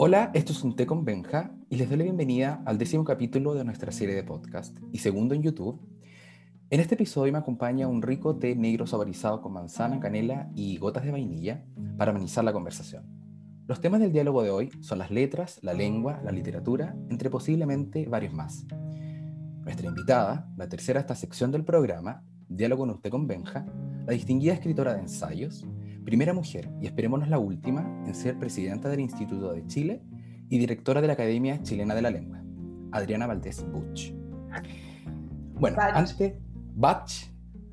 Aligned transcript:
Hola, 0.00 0.30
esto 0.32 0.52
es 0.52 0.62
un 0.62 0.76
té 0.76 0.86
con 0.86 1.04
Benja 1.04 1.50
y 1.68 1.74
les 1.74 1.88
doy 1.88 1.98
la 1.98 2.04
bienvenida 2.04 2.62
al 2.66 2.78
décimo 2.78 3.02
capítulo 3.02 3.54
de 3.54 3.64
nuestra 3.64 3.90
serie 3.90 4.14
de 4.14 4.22
podcast 4.22 4.78
y 4.92 4.98
segundo 4.98 5.34
en 5.34 5.42
YouTube. 5.42 5.80
En 6.70 6.78
este 6.78 6.94
episodio 6.94 7.32
me 7.32 7.40
acompaña 7.40 7.88
un 7.88 8.00
rico 8.00 8.36
té 8.36 8.54
negro 8.54 8.86
saborizado 8.86 9.40
con 9.40 9.54
manzana, 9.54 9.98
canela 9.98 10.52
y 10.54 10.76
gotas 10.76 11.02
de 11.04 11.10
vainilla 11.10 11.64
para 11.96 12.12
amenizar 12.12 12.44
la 12.44 12.52
conversación. 12.52 13.06
Los 13.66 13.80
temas 13.80 13.98
del 13.98 14.12
diálogo 14.12 14.44
de 14.44 14.50
hoy 14.50 14.70
son 14.82 15.00
las 15.00 15.10
letras, 15.10 15.58
la 15.62 15.74
lengua, 15.74 16.20
la 16.22 16.30
literatura, 16.30 16.94
entre 17.10 17.28
posiblemente 17.28 18.06
varios 18.06 18.32
más. 18.32 18.66
Nuestra 19.64 19.88
invitada, 19.88 20.48
la 20.56 20.68
tercera 20.68 21.00
de 21.00 21.06
esta 21.06 21.16
sección 21.16 21.50
del 21.50 21.64
programa, 21.64 22.22
Diálogo 22.48 22.84
en 22.84 22.90
un 22.90 23.02
té 23.02 23.10
con 23.10 23.26
Benja, 23.26 23.66
la 24.06 24.12
distinguida 24.12 24.52
escritora 24.54 24.94
de 24.94 25.00
ensayos, 25.00 25.66
primera 26.08 26.32
mujer 26.32 26.70
y 26.80 26.86
esperémonos 26.86 27.28
la 27.28 27.38
última 27.38 27.82
en 28.06 28.14
ser 28.14 28.38
presidenta 28.38 28.88
del 28.88 29.00
Instituto 29.00 29.52
de 29.52 29.66
Chile 29.66 30.00
y 30.48 30.58
directora 30.58 31.02
de 31.02 31.06
la 31.06 31.12
Academia 31.12 31.62
Chilena 31.62 31.94
de 31.94 32.00
la 32.00 32.08
Lengua, 32.08 32.42
Adriana 32.92 33.26
Valdés 33.26 33.62
Buch. 33.70 34.14
Bueno, 35.52 35.76
antes, 35.78 36.32
Bach, 36.74 37.10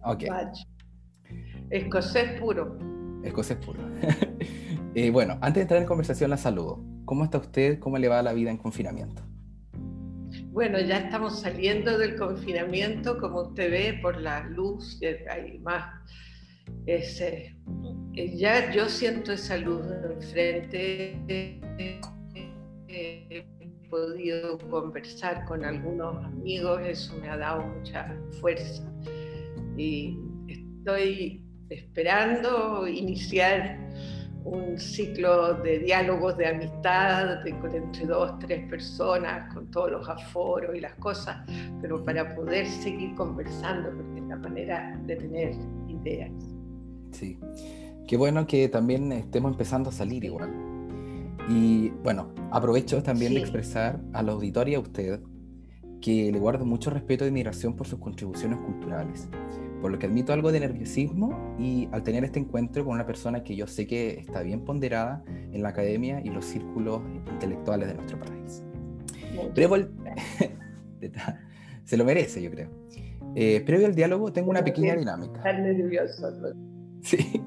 ok. 0.03 0.23
Escocés 1.69 2.37
puro. 2.37 2.77
Escocés 3.23 3.55
puro. 3.55 3.79
eh, 4.95 5.09
bueno, 5.11 5.35
antes 5.35 5.55
de 5.55 5.61
entrar 5.61 5.79
en 5.79 5.87
conversación 5.87 6.29
la 6.29 6.35
saludo. 6.35 6.83
¿Cómo 7.05 7.23
está 7.23 7.37
usted? 7.37 7.79
¿Cómo 7.79 7.97
le 7.97 8.09
va 8.09 8.21
la 8.21 8.33
vida 8.33 8.51
en 8.51 8.57
confinamiento? 8.57 9.23
Bueno, 10.51 10.77
ya 10.81 10.97
estamos 10.97 11.39
saliendo 11.39 11.97
del 11.97 12.17
confinamiento, 12.17 13.17
como 13.17 13.43
usted 13.43 13.71
ve, 13.71 13.99
por 14.01 14.19
la 14.19 14.43
luz, 14.43 14.99
hay 15.31 15.57
más. 15.59 15.85
Ese, 16.85 17.55
eh, 18.13 18.37
ya 18.37 18.71
yo 18.71 18.87
siento 18.87 19.33
esa 19.33 19.57
luz 19.57 19.85
enfrente. 20.09 21.17
He 22.87 23.45
podido 23.89 24.57
conversar 24.69 25.45
con 25.45 25.63
algunos 25.63 26.23
amigos, 26.25 26.81
eso 26.85 27.17
me 27.21 27.29
ha 27.29 27.37
dado 27.37 27.63
mucha 27.63 28.15
fuerza. 28.39 28.83
Y 29.77 30.17
estoy 30.47 31.43
esperando 31.69 32.87
iniciar 32.87 33.79
un 34.45 34.79
ciclo 34.79 35.55
de 35.55 35.79
diálogos 35.79 36.37
de 36.37 36.47
amistad 36.47 37.45
entre 37.47 38.05
dos, 38.05 38.37
tres 38.39 38.69
personas, 38.69 39.51
con 39.53 39.69
todos 39.71 39.91
los 39.91 40.07
aforos 40.07 40.75
y 40.75 40.81
las 40.81 40.93
cosas, 40.95 41.37
pero 41.81 42.03
para 42.05 42.35
poder 42.35 42.67
seguir 42.67 43.15
conversando, 43.15 43.89
porque 43.89 44.19
es 44.19 44.27
la 44.27 44.35
manera 44.37 44.99
de 45.05 45.15
tener 45.15 45.55
ideas. 45.87 46.54
Sí. 47.15 47.39
Qué 48.07 48.17
bueno 48.17 48.45
que 48.45 48.69
también 48.69 49.11
estemos 49.11 49.51
empezando 49.51 49.89
a 49.89 49.93
salir 49.93 50.23
igual. 50.23 50.51
Y 51.49 51.89
bueno, 52.03 52.33
aprovecho 52.51 53.01
también 53.01 53.33
de 53.33 53.39
expresar 53.39 53.99
a 54.13 54.21
la 54.21 54.33
auditoría, 54.33 54.77
a 54.77 54.81
usted, 54.81 55.21
que 56.01 56.31
le 56.31 56.39
guardo 56.39 56.65
mucho 56.65 56.89
respeto 56.89 57.23
y 57.25 57.29
admiración 57.29 57.75
por 57.75 57.87
sus 57.87 57.99
contribuciones 57.99 58.59
culturales, 58.59 59.27
por 59.81 59.91
lo 59.91 59.97
que 59.97 60.07
admito 60.07 60.33
algo 60.33 60.51
de 60.51 60.59
nerviosismo 60.59 61.55
y 61.57 61.87
al 61.91 62.03
tener 62.03 62.23
este 62.23 62.39
encuentro 62.39 62.83
con 62.83 62.93
una 62.93 63.05
persona 63.05 63.43
que 63.43 63.55
yo 63.55 63.65
sé 63.67 63.87
que 63.87 64.19
está 64.19 64.41
bien 64.41 64.65
ponderada 64.65 65.23
en 65.27 65.63
la 65.63 65.69
academia 65.69 66.21
y 66.21 66.29
los 66.29 66.45
círculos 66.45 67.01
intelectuales 67.31 67.87
de 67.87 67.95
nuestro 67.95 68.19
país. 68.19 68.63
Previo 69.53 69.87
se 71.85 71.97
lo 71.97 72.05
merece, 72.05 72.41
yo 72.41 72.51
creo. 72.51 72.69
Eh, 73.35 73.61
previo 73.65 73.87
al 73.87 73.95
diálogo 73.95 74.31
tengo 74.31 74.49
una 74.49 74.63
pequeña 74.63 74.95
dinámica. 74.95 75.41
Nervioso. 75.53 76.31
Sí. 77.05 77.41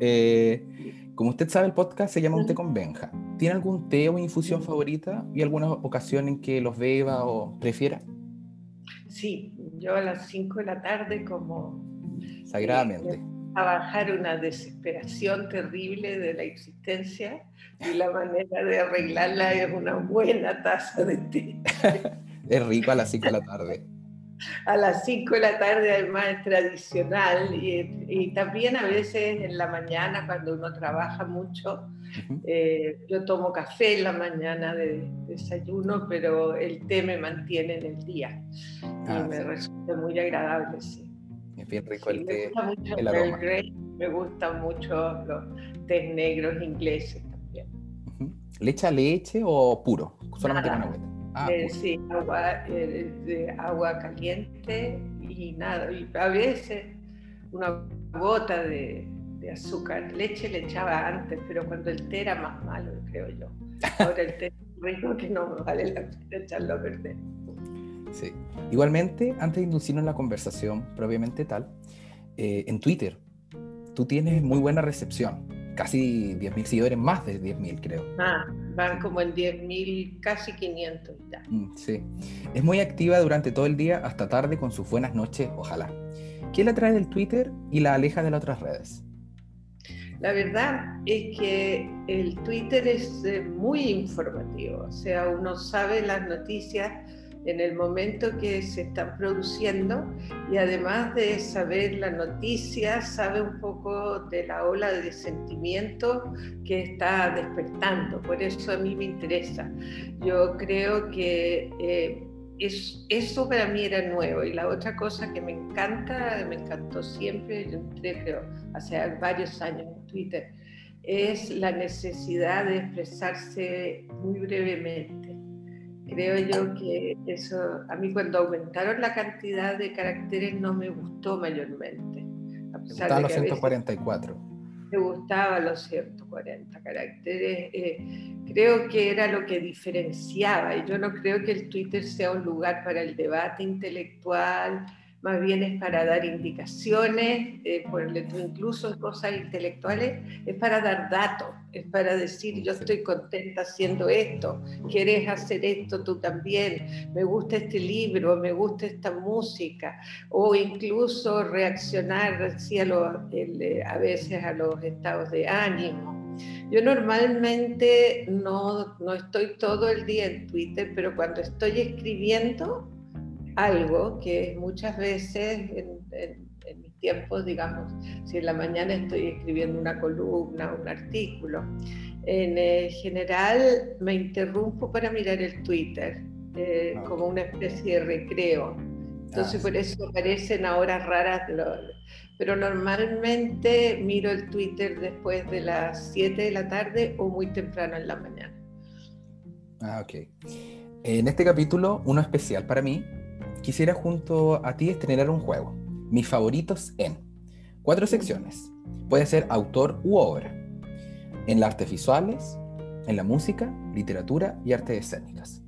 Eh, 0.00 1.12
como 1.14 1.30
usted 1.30 1.48
sabe, 1.48 1.66
el 1.66 1.72
podcast 1.72 2.12
se 2.12 2.20
llama 2.20 2.36
Un 2.36 2.46
té 2.46 2.54
con 2.54 2.74
Benja. 2.74 3.10
¿Tiene 3.38 3.54
algún 3.54 3.88
té 3.88 4.08
o 4.08 4.18
infusión 4.18 4.62
favorita 4.62 5.24
y 5.32 5.42
alguna 5.42 5.70
ocasión 5.70 6.28
en 6.28 6.40
que 6.40 6.60
los 6.60 6.76
beba 6.76 7.24
o 7.24 7.58
prefiera? 7.60 8.02
Sí, 9.08 9.54
yo 9.78 9.94
a 9.94 10.02
las 10.02 10.26
5 10.26 10.58
de 10.58 10.64
la 10.64 10.82
tarde 10.82 11.24
como... 11.24 11.82
Sagradamente. 12.46 13.14
Eh, 13.14 13.20
a 13.54 13.64
bajar 13.64 14.12
una 14.12 14.36
desesperación 14.36 15.48
terrible 15.48 16.18
de 16.18 16.34
la 16.34 16.42
existencia 16.42 17.42
y 17.80 17.96
la 17.96 18.10
manera 18.10 18.64
de 18.64 18.80
arreglarla 18.80 19.54
es 19.54 19.72
una 19.72 19.94
buena 19.94 20.62
taza 20.62 21.04
de 21.04 21.16
té. 21.16 21.60
es 22.50 22.66
rico 22.66 22.90
a 22.90 22.96
las 22.96 23.10
5 23.10 23.26
de 23.26 23.32
la 23.32 23.40
tarde 23.40 23.95
a 24.66 24.76
las 24.76 25.04
5 25.04 25.34
de 25.34 25.40
la 25.40 25.58
tarde 25.58 25.92
además 25.92 26.24
es 26.28 26.44
tradicional 26.44 27.54
y, 27.54 28.32
también 28.34 28.76
a 28.76 28.82
veces 28.82 29.40
en 29.40 29.56
la 29.56 29.66
mañana 29.66 30.26
cuando 30.26 30.54
uno 30.54 30.72
trabaja 30.72 31.24
mucho, 31.24 31.88
eh, 32.44 32.98
yo 33.08 33.24
tomo 33.24 33.52
café 33.52 33.98
en 33.98 34.04
la 34.04 34.12
mañana 34.12 34.74
de, 34.74 35.08
desayuno, 35.26 36.06
pero 36.08 36.54
el 36.56 36.86
té 36.86 37.02
me 37.02 37.16
mantiene 37.16 37.78
en 37.78 37.86
el 37.86 37.98
día 38.04 38.42
y 38.82 39.08
ah, 39.08 39.26
me 39.28 39.42
resulta 39.42 39.96
muy 39.96 40.18
agradable, 40.18 40.80
sí. 40.80 41.10
Es 41.56 41.66
bien 41.66 41.86
rico 41.86 42.10
el 42.10 42.26
té, 42.26 42.52
el 42.96 43.08
aroma. 43.08 43.38
me 43.98 44.08
gustan 44.08 44.60
mucho 44.60 45.24
los 45.24 45.44
tés 45.86 46.14
negros 46.14 46.62
ingleses 46.62 47.22
también. 47.30 47.66
¿Le 48.60 48.70
echa 48.70 48.90
leche 48.90 49.42
o 49.44 49.82
puro? 49.82 50.18
Solamente 50.38 50.68
con 50.68 50.82
agua. 50.82 51.15
Ah, 51.38 51.48
eh, 51.50 51.68
sí, 51.68 52.00
agua, 52.08 52.66
eh, 52.66 53.12
de 53.26 53.50
agua 53.58 53.98
caliente 53.98 54.98
y 55.20 55.52
nada. 55.52 55.92
Y 55.92 56.08
a 56.14 56.28
veces 56.28 56.96
una 57.52 57.82
gota 58.12 58.62
de, 58.62 59.06
azúcar. 59.52 60.10
Leche 60.12 60.48
le 60.48 60.64
echaba 60.64 61.06
antes, 61.06 61.38
pero 61.46 61.64
cuando 61.66 61.90
el 61.90 62.08
té 62.08 62.22
era 62.22 62.34
más 62.34 62.64
malo, 62.64 62.90
creo 63.12 63.28
yo. 63.28 63.46
Ahora 64.00 64.22
el 64.22 64.36
té 64.38 64.46
es 64.46 64.52
rico 64.80 65.16
que 65.16 65.28
no 65.28 65.46
me 65.48 65.62
vale 65.62 65.92
la 65.92 66.00
pena 66.00 66.44
echarlo 66.44 66.74
a 66.74 66.82
perder. 66.82 67.16
Sí. 68.10 68.32
Igualmente, 68.72 69.36
antes 69.38 69.56
de 69.56 69.62
inducirnos 69.62 70.02
en 70.02 70.06
la 70.06 70.14
conversación 70.14 70.84
propiamente 70.96 71.44
tal, 71.44 71.68
eh, 72.38 72.64
en 72.66 72.80
Twitter, 72.80 73.18
tú 73.94 74.06
tienes 74.06 74.42
muy 74.42 74.58
buena 74.58 74.80
recepción 74.80 75.46
casi 75.76 76.34
10.000 76.34 76.64
seguidores, 76.64 76.98
más 76.98 77.24
de 77.24 77.40
10.000 77.40 77.80
creo. 77.80 78.02
Ah, 78.18 78.46
van 78.76 79.00
como 79.00 79.20
en 79.20 79.34
10.000, 79.34 80.20
casi 80.20 80.52
500 80.52 81.16
ya. 81.30 81.42
Mm, 81.48 81.76
sí. 81.76 82.02
Es 82.54 82.62
muy 82.62 82.80
activa 82.80 83.18
durante 83.18 83.50
todo 83.50 83.66
el 83.66 83.76
día 83.76 83.98
hasta 84.04 84.28
tarde 84.28 84.58
con 84.58 84.70
sus 84.70 84.88
buenas 84.88 85.14
noches, 85.14 85.48
ojalá. 85.56 85.90
¿Qué 86.52 86.62
la 86.62 86.74
trae 86.74 86.92
del 86.92 87.08
Twitter 87.08 87.50
y 87.70 87.80
la 87.80 87.94
aleja 87.94 88.22
de 88.22 88.30
las 88.30 88.38
otras 88.38 88.60
redes? 88.60 89.02
La 90.20 90.32
verdad 90.32 91.00
es 91.04 91.38
que 91.38 91.90
el 92.08 92.34
Twitter 92.44 92.86
es 92.88 93.22
eh, 93.24 93.42
muy 93.42 93.80
informativo, 93.80 94.86
o 94.88 94.92
sea, 94.92 95.28
uno 95.28 95.56
sabe 95.56 96.00
las 96.00 96.26
noticias 96.26 96.90
en 97.46 97.60
el 97.60 97.74
momento 97.74 98.36
que 98.38 98.60
se 98.62 98.82
están 98.82 99.16
produciendo 99.16 100.04
y 100.50 100.56
además 100.56 101.14
de 101.14 101.38
saber 101.38 101.94
la 101.94 102.10
noticia, 102.10 103.00
sabe 103.00 103.40
un 103.40 103.60
poco 103.60 104.20
de 104.30 104.46
la 104.46 104.64
ola 104.64 104.92
de 104.92 105.12
sentimiento 105.12 106.32
que 106.64 106.82
está 106.82 107.30
despertando. 107.30 108.20
Por 108.22 108.42
eso 108.42 108.72
a 108.72 108.76
mí 108.76 108.96
me 108.96 109.04
interesa. 109.04 109.70
Yo 110.24 110.56
creo 110.56 111.10
que 111.10 111.70
eh, 111.78 112.26
es, 112.58 113.06
eso 113.08 113.48
para 113.48 113.68
mí 113.68 113.84
era 113.84 114.02
nuevo. 114.08 114.42
Y 114.42 114.52
la 114.52 114.66
otra 114.66 114.96
cosa 114.96 115.32
que 115.32 115.40
me 115.40 115.52
encanta, 115.52 116.44
me 116.48 116.56
encantó 116.56 117.02
siempre, 117.02 117.70
yo 117.70 117.78
entré 117.78 118.22
creo 118.22 118.42
hace 118.74 118.98
varios 119.20 119.62
años 119.62 119.86
en 119.96 120.06
Twitter, 120.06 120.52
es 121.04 121.50
la 121.50 121.70
necesidad 121.70 122.64
de 122.64 122.78
expresarse 122.78 124.04
muy 124.20 124.40
brevemente 124.40 125.25
creo 126.08 126.38
yo 126.38 126.74
que 126.74 127.16
eso, 127.26 127.56
a 127.88 127.96
mí 127.96 128.12
cuando 128.12 128.38
aumentaron 128.38 129.00
la 129.00 129.14
cantidad 129.14 129.76
de 129.76 129.92
caracteres 129.92 130.60
no 130.60 130.72
me 130.74 130.88
gustó 130.90 131.38
mayormente. 131.38 132.24
A 132.74 132.78
pesar 132.78 133.14
de 133.14 133.22
los 133.22 133.32
144. 133.32 134.36
Me 134.92 134.98
gustaba 134.98 135.58
los 135.58 135.82
140 135.84 136.80
caracteres. 136.80 137.70
Eh, 137.72 138.34
creo 138.52 138.88
que 138.88 139.10
era 139.10 139.26
lo 139.26 139.44
que 139.44 139.58
diferenciaba 139.58 140.76
y 140.76 140.84
yo 140.86 140.96
no 140.96 141.12
creo 141.12 141.42
que 141.42 141.52
el 141.52 141.68
Twitter 141.68 142.04
sea 142.04 142.30
un 142.30 142.44
lugar 142.44 142.84
para 142.84 143.02
el 143.02 143.16
debate 143.16 143.64
intelectual 143.64 144.86
más 145.26 145.40
bien 145.40 145.60
es 145.64 145.80
para 145.80 146.04
dar 146.04 146.24
indicaciones, 146.24 147.60
eh, 147.64 147.84
por 147.90 148.16
incluso 148.16 148.96
cosas 149.00 149.32
intelectuales, 149.36 150.22
es 150.46 150.54
para 150.54 150.80
dar 150.80 151.10
datos, 151.10 151.48
es 151.72 151.84
para 151.86 152.14
decir 152.16 152.62
yo 152.62 152.70
estoy 152.70 153.02
contenta 153.02 153.62
haciendo 153.62 154.08
esto, 154.08 154.62
quieres 154.88 155.28
hacer 155.28 155.64
esto 155.64 156.04
tú 156.04 156.20
también, 156.20 157.10
me 157.12 157.24
gusta 157.24 157.56
este 157.56 157.80
libro, 157.80 158.36
me 158.36 158.52
gusta 158.52 158.86
esta 158.86 159.10
música, 159.10 160.00
o 160.28 160.54
incluso 160.54 161.42
reaccionar 161.42 162.40
así 162.44 162.78
a, 162.78 162.86
eh, 163.32 163.82
a 163.84 163.98
veces 163.98 164.44
a 164.44 164.52
los 164.52 164.80
estados 164.84 165.32
de 165.32 165.48
ánimo. 165.48 166.36
Yo 166.70 166.82
normalmente 166.82 168.26
no, 168.28 168.96
no 169.00 169.14
estoy 169.14 169.56
todo 169.58 169.88
el 169.88 170.06
día 170.06 170.26
en 170.26 170.46
Twitter, 170.46 170.92
pero 170.94 171.16
cuando 171.16 171.40
estoy 171.40 171.80
escribiendo, 171.80 172.88
algo 173.56 174.20
que 174.20 174.56
muchas 174.58 174.96
veces 174.96 175.70
en, 175.70 176.46
mis 176.80 176.94
tiempos, 177.00 177.44
digamos, 177.44 177.92
si 178.24 178.38
en 178.38 178.46
la 178.46 178.52
mañana 178.52 178.94
estoy 178.94 179.28
escribiendo 179.28 179.80
una 179.80 180.00
columna, 180.00 180.76
un 180.80 180.88
artículo. 180.88 181.62
En 182.24 182.58
eh, 182.58 182.90
general 183.02 183.96
me 184.00 184.14
interrumpo 184.14 184.90
para 184.90 185.10
mirar 185.10 185.40
el 185.40 185.62
Twitter, 185.62 186.22
eh, 186.56 186.94
ah, 186.96 187.04
como 187.04 187.26
una 187.26 187.42
especie 187.42 188.00
de 188.00 188.04
recreo. 188.04 188.76
Entonces 189.26 189.60
ah, 189.60 189.62
por 189.62 189.76
eso 189.76 190.08
aparecen 190.08 190.66
a 190.66 190.76
horas 190.76 191.06
raras, 191.06 191.42
pero 192.38 192.56
normalmente 192.56 193.98
miro 194.02 194.30
el 194.30 194.50
Twitter 194.50 194.98
después 195.00 195.48
de 195.50 195.60
las 195.60 196.12
7 196.12 196.42
de 196.42 196.50
la 196.50 196.68
tarde 196.68 197.14
o 197.18 197.28
muy 197.28 197.46
temprano 197.48 197.96
en 197.96 198.08
la 198.08 198.16
mañana. 198.16 198.54
Ah, 199.80 200.02
ok. 200.02 200.14
En 201.04 201.28
este 201.28 201.44
capítulo, 201.44 202.02
uno 202.04 202.20
especial 202.20 202.66
para 202.66 202.82
mí, 202.82 203.04
quisiera 203.66 203.94
junto 203.94 204.64
a 204.64 204.76
ti 204.76 204.90
estrenar 204.90 205.28
un 205.28 205.40
juego. 205.40 205.74
Mis 206.08 206.28
favoritos 206.28 206.94
en 206.98 207.18
cuatro 207.82 208.06
secciones. 208.06 208.70
Puede 209.08 209.26
ser 209.26 209.44
autor 209.48 210.00
u 210.04 210.18
obra. 210.18 210.54
En 211.48 211.58
las 211.58 211.70
artes 211.70 211.90
visuales, 211.90 212.56
en 213.08 213.16
la 213.16 213.24
música, 213.24 213.74
literatura 213.92 214.56
y 214.64 214.72
artes 214.72 214.98
escénicas. 214.98 215.64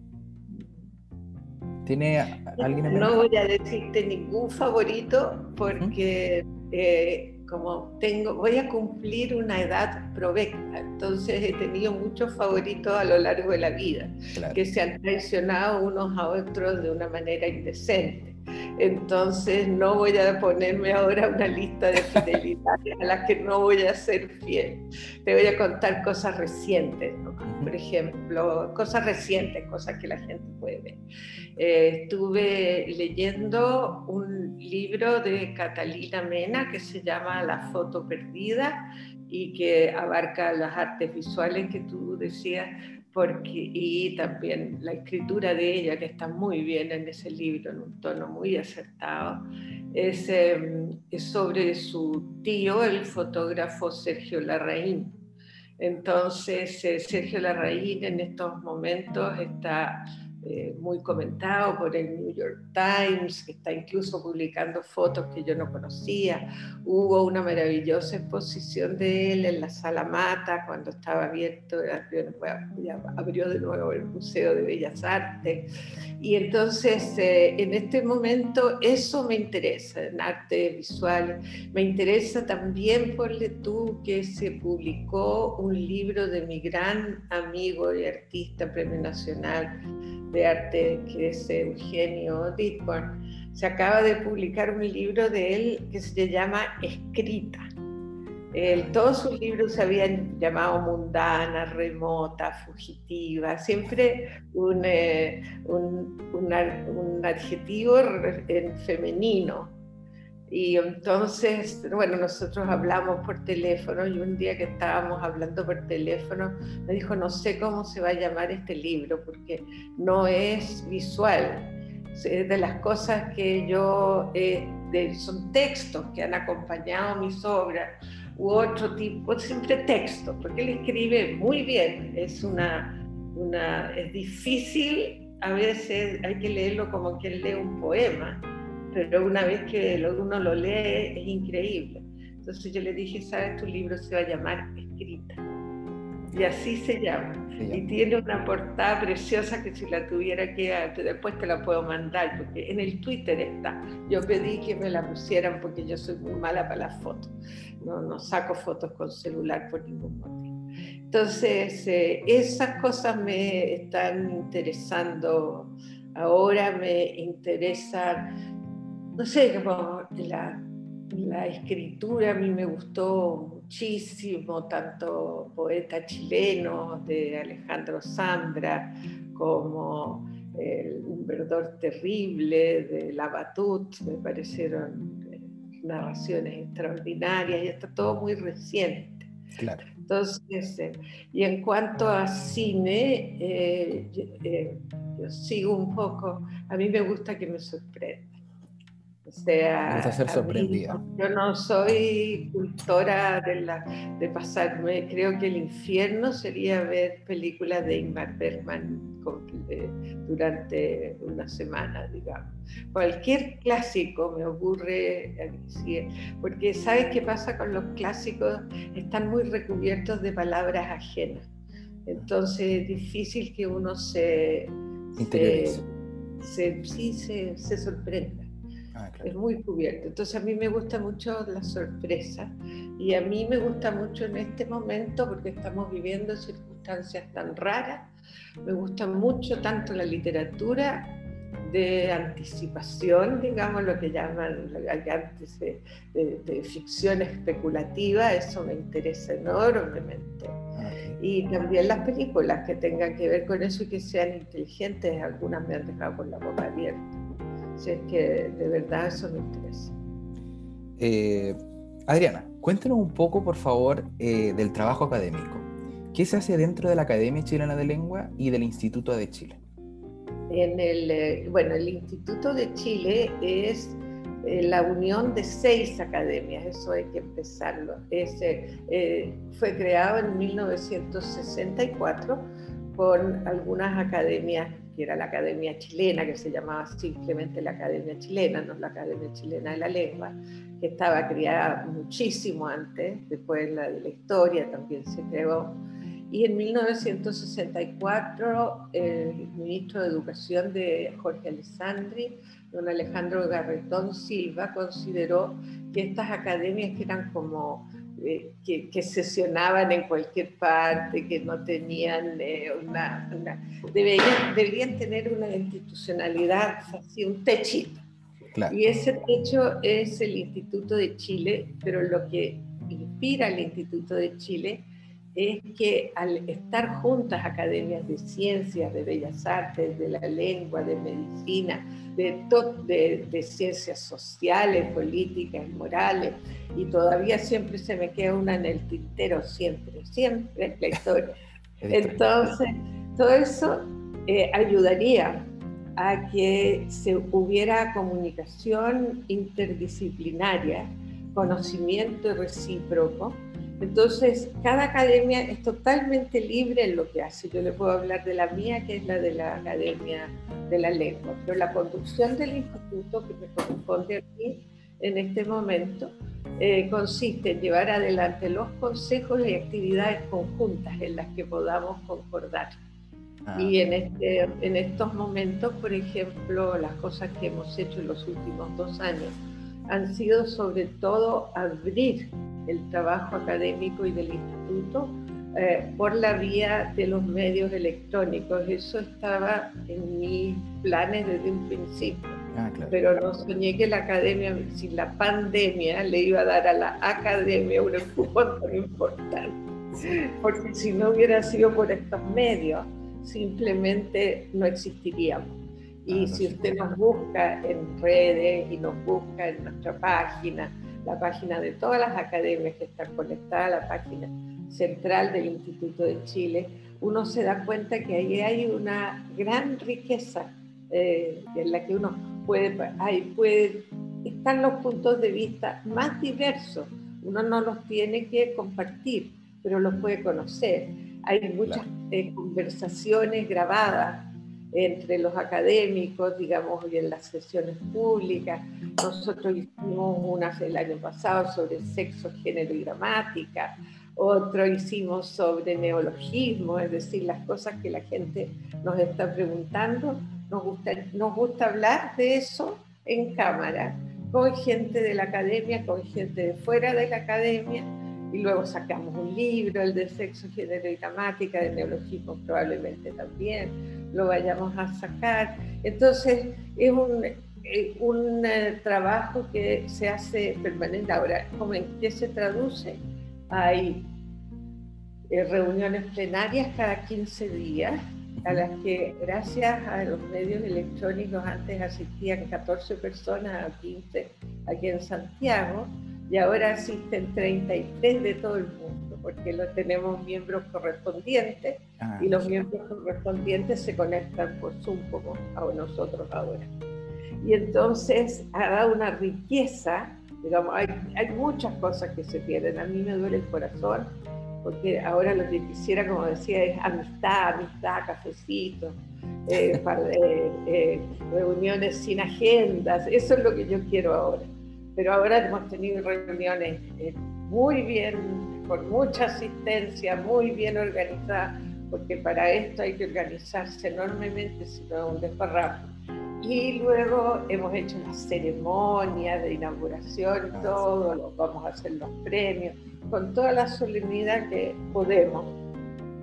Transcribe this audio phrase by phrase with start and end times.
[1.87, 2.21] ¿Tiene
[2.63, 9.35] alguien en No voy a decirte ningún favorito porque eh, como tengo, voy a cumplir
[9.35, 14.09] una edad provecta, entonces he tenido muchos favoritos a lo largo de la vida,
[14.55, 18.37] que se han traicionado unos a otros de una manera indecente.
[18.79, 23.83] Entonces no voy a ponerme ahora una lista de fidelidades a las que no voy
[23.83, 24.89] a ser fiel.
[25.25, 27.15] Te voy a contar cosas recientes,
[27.63, 30.95] por ejemplo, cosas recientes, cosas que la gente puede ver.
[31.57, 38.93] Eh, estuve leyendo un libro de Catalina Mena que se llama La foto perdida
[39.29, 42.69] y que abarca las artes visuales que tú decías
[43.45, 48.01] y también la escritura de ella, que está muy bien en ese libro, en un
[48.01, 49.45] tono muy acertado,
[49.95, 55.13] es, em, sobre su tío, el fotógrafo Sergio Larraín.
[55.79, 60.05] Entonces, eh, Sergio Larraín en estos momentos está
[60.45, 65.55] eh, muy comentado por el New York Times, que está incluso publicando fotos que yo
[65.57, 66.53] no conocía.
[66.85, 71.79] Hubo una maravillosa exposición de él en la Sala Mata cuando estaba abierto,
[73.17, 75.73] abrió de nuevo el Museo de Bellas Artes.
[76.21, 81.41] Y entonces, eh, en este momento, eso me interesa, en arte visual.
[81.73, 83.33] Me interesa también, por
[83.63, 89.81] tú, que se publicó un libro de mi gran amigo y artista, premio nacional,
[90.33, 96.01] de arte, que es Eugenio Dittborn, se acaba de publicar un libro de él que
[96.01, 97.61] se llama Escrita.
[98.93, 107.99] todos sus libros se habían llamado mundana, remota, fugitiva, siempre un, eh, un, un adjetivo
[108.49, 109.78] en femenino.
[110.51, 116.53] Y entonces, bueno, nosotros hablamos por teléfono y un día que estábamos hablando por teléfono
[116.87, 119.63] me dijo, no sé cómo se va a llamar este libro porque
[119.99, 121.75] no es visual.
[122.25, 124.67] Es de las cosas que yo, eh,
[125.15, 127.91] son textos que han acompañado mis obras
[128.39, 132.15] u otro tipo, siempre textos, porque él escribe muy bien.
[132.17, 133.07] Es una,
[133.37, 138.41] una, es difícil, a veces hay que leerlo como quien lee un poema
[138.95, 142.03] pero una vez que uno lo lee es increíble.
[142.39, 143.61] Entonces yo le dije, ¿sabes?
[143.61, 145.35] Tu libro se va a llamar Escrita.
[146.33, 147.35] Y así se llama.
[147.61, 152.39] Y tiene una portada preciosa que si la tuviera que, después te la puedo mandar,
[152.39, 153.83] porque en el Twitter está.
[154.09, 157.31] Yo pedí que me la pusieran porque yo soy muy mala para las fotos.
[157.85, 160.59] No, no saco fotos con celular por ningún motivo.
[161.09, 165.75] Entonces, eh, esas cosas me están interesando.
[166.15, 168.31] Ahora me interesa
[169.19, 170.63] no sé, como la,
[171.11, 178.95] la escritura a mí me gustó muchísimo, tanto poeta chileno de Alejandro Sandra
[179.35, 185.41] como Un verdor terrible de Labatut, me parecieron eh,
[185.83, 189.27] narraciones extraordinarias y está todo muy reciente.
[189.57, 189.85] Claro.
[189.97, 190.93] Entonces, eh,
[191.33, 194.79] y en cuanto a cine, eh,
[195.21, 198.38] yo sigo un poco, a mí me gusta que me sorprenda.
[199.29, 200.99] O sea, ser sorprendida.
[201.19, 203.85] yo no soy cultora de, la,
[204.19, 209.19] de pasarme, creo que el infierno sería ver películas de Ingmar Bergman
[210.27, 212.51] durante una semana, digamos.
[212.93, 215.37] Cualquier clásico me ocurre,
[216.41, 218.61] porque ¿sabes qué pasa con los clásicos?
[218.95, 221.47] Están muy recubiertos de palabras ajenas.
[222.07, 224.67] Entonces es difícil que uno se...
[226.41, 228.48] se, sí, se, se sorprenda.
[228.99, 230.09] Ah, es muy cubierto.
[230.09, 232.51] Entonces a mí me gusta mucho la sorpresa
[232.99, 238.09] y a mí me gusta mucho en este momento porque estamos viviendo circunstancias tan raras.
[238.65, 241.07] Me gusta mucho tanto la literatura
[241.73, 245.81] de anticipación, digamos, lo que llaman antes de,
[246.15, 250.47] de, ficción especulativa, eso me interesa enormemente.
[250.49, 250.91] Ah,
[251.21, 255.67] y también las películas que tengan que ver con eso y que sean inteligentes, algunas
[255.69, 257.28] me han dejado con la boca abierta.
[257.79, 259.93] Si es que de verdad eso me interesa.
[260.99, 261.55] Eh,
[262.07, 265.57] Adriana, cuéntanos un poco, por favor, eh, del trabajo académico.
[266.13, 269.61] ¿Qué se hace dentro de la Academia Chilena de Lengua y del Instituto de Chile?
[270.51, 273.97] En el, eh, bueno, el Instituto de Chile es
[274.45, 277.97] la unión de seis academias, eso hay que empezarlo.
[279.59, 282.39] fue creado en 1964
[282.97, 284.69] con algunas academias
[284.99, 289.33] que era la Academia Chilena, que se llamaba simplemente la Academia Chilena, no la Academia
[289.33, 290.33] Chilena de la Lengua,
[290.81, 295.73] que estaba creada muchísimo antes, después la de la historia también se creó.
[296.33, 302.41] Y en 1964 el ministro de Educación de Jorge Alessandri,
[302.73, 305.55] don Alejandro Garretón Silva, consideró
[305.93, 307.89] que estas academias que eran como
[308.25, 313.31] eh, que, sesionaban en cualquier parte, que no tenían eh, una,
[313.93, 318.01] deberían, tener una institucionalidad, así un techito.
[318.73, 324.37] Y ese techo es el Instituto de Chile, pero lo que inspira al Instituto de
[324.37, 324.85] Chile
[325.39, 330.97] es que al estar juntas academias de ciencias, de bellas artes, de la lengua, de
[330.97, 332.43] medicina, de,
[332.87, 336.33] de, de, ciencias sociales, políticas, morales,
[336.77, 341.35] y todavía siempre se me queda una en el tintero, siempre, siempre la historia.
[341.83, 342.71] Entonces,
[343.17, 343.83] todo eso
[344.27, 345.47] eh, ayudaría
[345.95, 350.85] a que se hubiera comunicación interdisciplinaria,
[351.33, 353.33] conocimiento recíproco,
[353.81, 357.49] entonces, cada academia es totalmente libre en lo que hace.
[357.49, 360.29] Yo le puedo hablar de la mía, que es la de la Academia
[360.69, 364.67] de la Lengua, pero la conducción del instituto que me corresponde a mí
[365.01, 366.11] en este momento
[366.59, 372.71] eh, consiste en llevar adelante los consejos y actividades conjuntas en las que podamos concordar.
[373.47, 373.63] Ah.
[373.63, 378.27] Y en, este, en estos momentos, por ejemplo, las cosas que hemos hecho en los
[378.27, 379.33] últimos dos años
[379.89, 382.29] han sido sobre todo abrir
[382.69, 385.09] el trabajo académico y del instituto
[385.57, 388.69] eh, por la vía de los medios electrónicos.
[388.69, 392.29] Eso estaba en mis planes desde un principio.
[392.57, 396.73] Ah, Pero no soñé que la academia, sin la pandemia, le iba a dar a
[396.73, 399.69] la academia un empujón tan importante.
[400.43, 402.85] Porque si no hubiera sido por estos medios,
[403.23, 405.49] simplemente no existiríamos.
[406.07, 410.71] Y ah, si usted nos busca en redes y nos busca en nuestra página,
[411.09, 414.29] la página de todas las academias que están conectadas a la página
[414.69, 416.69] central del Instituto de Chile,
[417.01, 420.53] uno se da cuenta que ahí hay una gran riqueza
[420.91, 423.85] eh, en la que uno puede, ahí puede,
[424.25, 426.87] están los puntos de vista más diversos.
[427.23, 430.89] Uno no los tiene que compartir, pero los puede conocer.
[431.25, 434.28] Hay muchas eh, conversaciones grabadas
[434.73, 438.61] entre los académicos, digamos, y en las sesiones públicas.
[439.03, 443.77] Nosotros hicimos una el año pasado sobre sexo, género y gramática,
[444.15, 448.51] otro hicimos sobre neologismo, es decir, las cosas que la gente
[448.83, 450.21] nos está preguntando.
[450.51, 453.95] Nos gusta, nos gusta hablar de eso en cámara,
[454.33, 457.85] con gente de la academia, con gente de fuera de la academia,
[458.33, 463.98] y luego sacamos un libro, el de sexo, género y gramática, de neologismo probablemente también
[464.13, 465.57] lo vayamos a sacar.
[465.83, 471.13] Entonces, es un, eh, un eh, trabajo que se hace permanente.
[471.13, 472.97] Ahora, ¿cómo en qué se traduce?
[473.51, 474.05] Hay
[475.31, 478.01] eh, reuniones plenarias cada 15 días,
[478.45, 484.29] a las que gracias a los medios electrónicos antes asistían 14 personas a 15
[484.67, 485.87] aquí en Santiago
[486.31, 488.88] y ahora asisten 33 de todo el mundo,
[489.29, 495.35] porque lo tenemos miembros correspondientes ah, y los miembros correspondientes se conectan por Zoom como
[495.55, 496.67] a nosotros ahora.
[497.45, 502.79] Y entonces ha dado una riqueza, digamos, hay, hay muchas cosas que se pierden.
[502.79, 504.07] A mí me duele el corazón,
[504.65, 508.95] porque ahora lo que quisiera, como decía, es amistad, amistad, cafecito,
[509.51, 509.79] eh,
[510.11, 511.01] eh, eh,
[511.35, 514.43] reuniones sin agendas, eso es lo que yo quiero ahora
[514.99, 517.15] pero ahora hemos tenido reuniones eh,
[517.51, 518.17] muy bien,
[518.69, 521.61] con mucha asistencia, muy bien organizadas,
[521.91, 525.89] porque para esto hay que organizarse enormemente, si no es un desparramo.
[526.43, 532.77] Y luego hemos hecho las ceremonias de inauguración, ah, todo, vamos a hacer los premios,
[533.11, 535.45] con toda la solemnidad que podemos,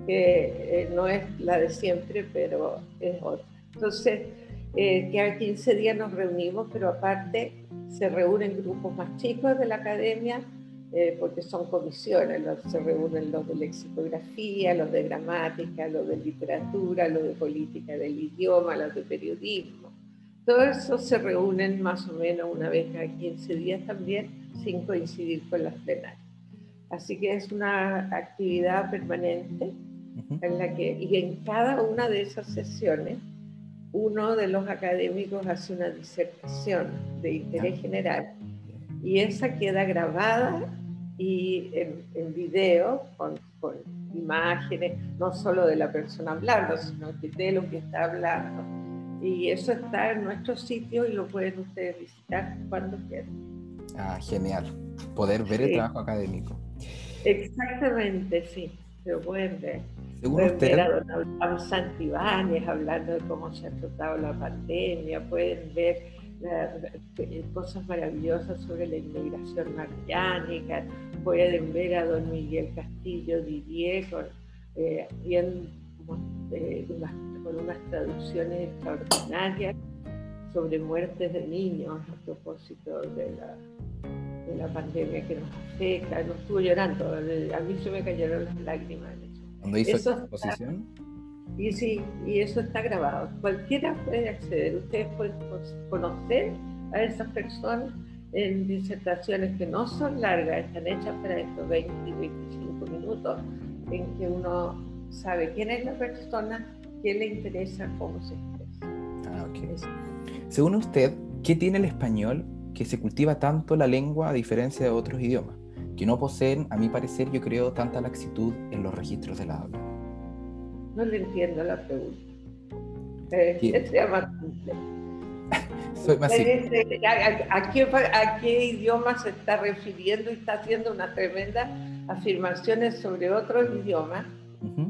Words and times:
que 0.06 0.82
eh, 0.82 0.90
no 0.94 1.06
es 1.08 1.22
la 1.40 1.58
de 1.58 1.68
siempre, 1.68 2.24
pero 2.32 2.78
es 3.00 3.20
otra. 3.20 3.44
Entonces, 3.74 4.20
eh, 4.76 5.10
cada 5.12 5.36
15 5.36 5.74
días 5.74 5.96
nos 5.96 6.12
reunimos, 6.12 6.68
pero 6.72 6.88
aparte 6.88 7.52
se 7.88 8.08
reúnen 8.08 8.62
grupos 8.62 8.94
más 8.94 9.16
chicos 9.16 9.58
de 9.58 9.66
la 9.66 9.76
academia, 9.76 10.40
eh, 10.98 11.14
porque 11.20 11.42
son 11.42 11.68
comisiones, 11.68 12.42
se 12.70 12.80
reúnen 12.80 13.30
los 13.30 13.46
de 13.46 13.54
lexicografía, 13.54 14.72
los 14.72 14.90
de 14.90 15.02
gramática, 15.02 15.88
los 15.88 16.08
de 16.08 16.16
literatura, 16.16 17.06
los 17.06 17.22
de 17.22 17.32
política 17.32 17.98
del 17.98 18.18
idioma, 18.18 18.74
los 18.78 18.94
de 18.94 19.02
periodismo, 19.02 19.92
Todos 20.46 20.74
esos 20.78 21.04
se 21.04 21.18
reúnen 21.18 21.82
más 21.82 22.08
o 22.08 22.14
menos 22.14 22.48
una 22.50 22.70
vez 22.70 22.86
cada 22.94 23.06
15 23.06 23.56
días 23.56 23.86
también, 23.86 24.48
sin 24.64 24.86
coincidir 24.86 25.46
con 25.50 25.64
las 25.64 25.74
plenarias. 25.74 26.18
Así 26.88 27.18
que 27.18 27.34
es 27.34 27.52
una 27.52 28.08
actividad 28.16 28.90
permanente 28.90 29.74
en 30.40 30.58
la 30.58 30.74
que, 30.74 30.92
y 30.98 31.16
en 31.16 31.44
cada 31.44 31.82
una 31.82 32.08
de 32.08 32.22
esas 32.22 32.46
sesiones, 32.46 33.18
uno 33.92 34.34
de 34.34 34.48
los 34.48 34.66
académicos 34.66 35.46
hace 35.46 35.74
una 35.74 35.90
disertación 35.90 36.86
de 37.20 37.34
interés 37.34 37.82
general 37.82 38.32
y 39.04 39.18
esa 39.18 39.58
queda 39.58 39.84
grabada 39.84 40.72
y 41.18 41.70
en, 41.72 42.04
en 42.14 42.34
video 42.34 43.06
con, 43.16 43.38
con, 43.60 43.74
imágenes, 44.14 44.98
no 45.18 45.32
solo 45.34 45.66
de 45.66 45.76
la 45.76 45.92
persona 45.92 46.32
hablando, 46.32 46.76
sino 46.78 47.12
de 47.12 47.52
lo 47.52 47.68
que 47.68 47.78
está 47.78 48.04
hablando. 48.04 48.64
Y 49.24 49.50
eso 49.50 49.72
está 49.72 50.12
en 50.12 50.24
nuestro 50.24 50.56
sitio 50.56 51.06
y 51.06 51.12
lo 51.12 51.26
pueden 51.26 51.58
ustedes 51.60 51.98
visitar 51.98 52.56
cuando 52.68 52.96
quieran. 53.08 53.28
Ah, 53.98 54.18
genial. 54.20 54.64
Poder 55.14 55.44
ver 55.44 55.62
el 55.62 55.72
trabajo 55.72 56.00
académico. 56.00 56.56
Exactamente, 57.24 58.46
sí, 58.46 58.70
lo 59.04 59.20
pueden 59.20 59.60
ver. 59.60 59.80
pueden 60.22 60.58
ver 60.58 60.80
a 60.80 61.00
don 61.00 61.60
Santibáñez 61.60 62.66
hablando 62.68 63.14
de 63.14 63.20
cómo 63.20 63.52
se 63.52 63.66
ha 63.66 63.70
tratado 63.70 64.18
la 64.18 64.32
pandemia, 64.32 65.20
pueden 65.28 65.74
ver 65.74 66.02
cosas 67.52 67.86
maravillosas 67.86 68.60
sobre 68.62 68.86
la 68.86 68.96
inmigración 68.96 69.74
mariánica, 69.76 70.84
pueden 71.24 71.72
ver 71.72 71.94
a 71.96 72.06
don 72.06 72.30
Miguel 72.30 72.70
Castillo 72.74 73.42
Didier 73.42 74.08
con, 74.10 74.26
eh, 74.76 75.08
bien, 75.24 75.68
eh, 76.52 76.86
con 77.44 77.56
unas 77.58 77.78
traducciones 77.90 78.68
extraordinarias 78.68 79.76
sobre 80.52 80.78
muertes 80.78 81.32
de 81.32 81.46
niños 81.46 82.00
a 82.08 82.24
propósito 82.24 83.00
de 83.02 83.30
la 83.32 83.56
de 84.46 84.56
la 84.56 84.68
pandemia 84.68 85.26
que 85.26 85.34
nos 85.34 85.50
afecta, 85.50 86.22
no 86.22 86.34
estuvo 86.34 86.60
llorando, 86.60 87.14
a 87.14 87.60
mí 87.60 87.78
se 87.82 87.90
me 87.90 88.02
cayeron 88.04 88.44
las 88.44 88.60
lágrimas. 88.60 89.10
¿Dónde 89.60 89.80
hizo 89.80 89.96
esa 89.96 90.12
exposición? 90.12 90.86
Y 91.58 91.72
sí, 91.72 92.00
y 92.26 92.40
eso 92.40 92.60
está 92.60 92.82
grabado. 92.82 93.30
Cualquiera 93.40 93.94
puede 94.04 94.28
acceder, 94.28 94.76
ustedes 94.76 95.06
pueden 95.16 95.34
conocer 95.90 96.52
a 96.92 97.02
esas 97.02 97.28
personas 97.28 97.92
en 98.32 98.66
disertaciones 98.66 99.56
que 99.56 99.66
no 99.66 99.86
son 99.86 100.20
largas, 100.20 100.66
están 100.66 100.86
hechas 100.86 101.14
para 101.22 101.40
estos 101.40 101.68
20 101.68 101.92
y 102.06 102.12
25 102.12 102.86
minutos, 102.86 103.40
en 103.90 104.06
que 104.18 104.28
uno 104.28 104.84
sabe 105.10 105.52
quién 105.54 105.70
es 105.70 105.84
la 105.84 105.94
persona, 105.94 106.66
qué 107.02 107.14
le 107.14 107.26
interesa, 107.26 107.88
cómo 107.98 108.22
se 108.22 108.34
expresa. 108.34 108.86
Ah, 109.32 109.46
ok. 109.48 109.80
Según 110.48 110.74
usted, 110.74 111.14
¿qué 111.42 111.56
tiene 111.56 111.78
el 111.78 111.86
español 111.86 112.44
que 112.76 112.84
se 112.84 113.00
cultiva 113.00 113.38
tanto 113.38 113.74
la 113.74 113.86
lengua 113.86 114.28
a 114.28 114.32
diferencia 114.34 114.84
de 114.84 114.92
otros 114.92 115.20
idiomas, 115.20 115.56
que 115.96 116.04
no 116.04 116.18
poseen, 116.18 116.66
a 116.68 116.76
mi 116.76 116.90
parecer, 116.90 117.30
yo 117.32 117.40
creo, 117.40 117.72
tanta 117.72 118.02
laxitud 118.02 118.52
en 118.70 118.82
los 118.82 118.94
registros 118.94 119.38
de 119.38 119.46
la 119.46 119.56
habla. 119.56 119.85
No 120.96 121.04
le 121.04 121.18
entiendo 121.18 121.62
la 121.62 121.86
pregunta. 121.86 122.18
Eh, 123.32 123.86
sea 123.90 124.06
más 124.06 124.28
simple. 124.40 124.72
Soy 125.94 126.16
más 126.18 126.32
simple. 126.32 127.00
¿A, 127.50 127.70
qué, 127.70 127.82
¿A 127.82 128.38
qué 128.40 128.64
idioma 128.64 129.18
se 129.18 129.30
está 129.30 129.58
refiriendo 129.58 130.30
y 130.30 130.34
está 130.34 130.54
haciendo 130.54 130.92
una 130.92 131.14
tremenda 131.14 131.70
afirmaciones 132.08 132.98
sobre 132.98 133.30
otros 133.30 133.68
idiomas 133.82 134.24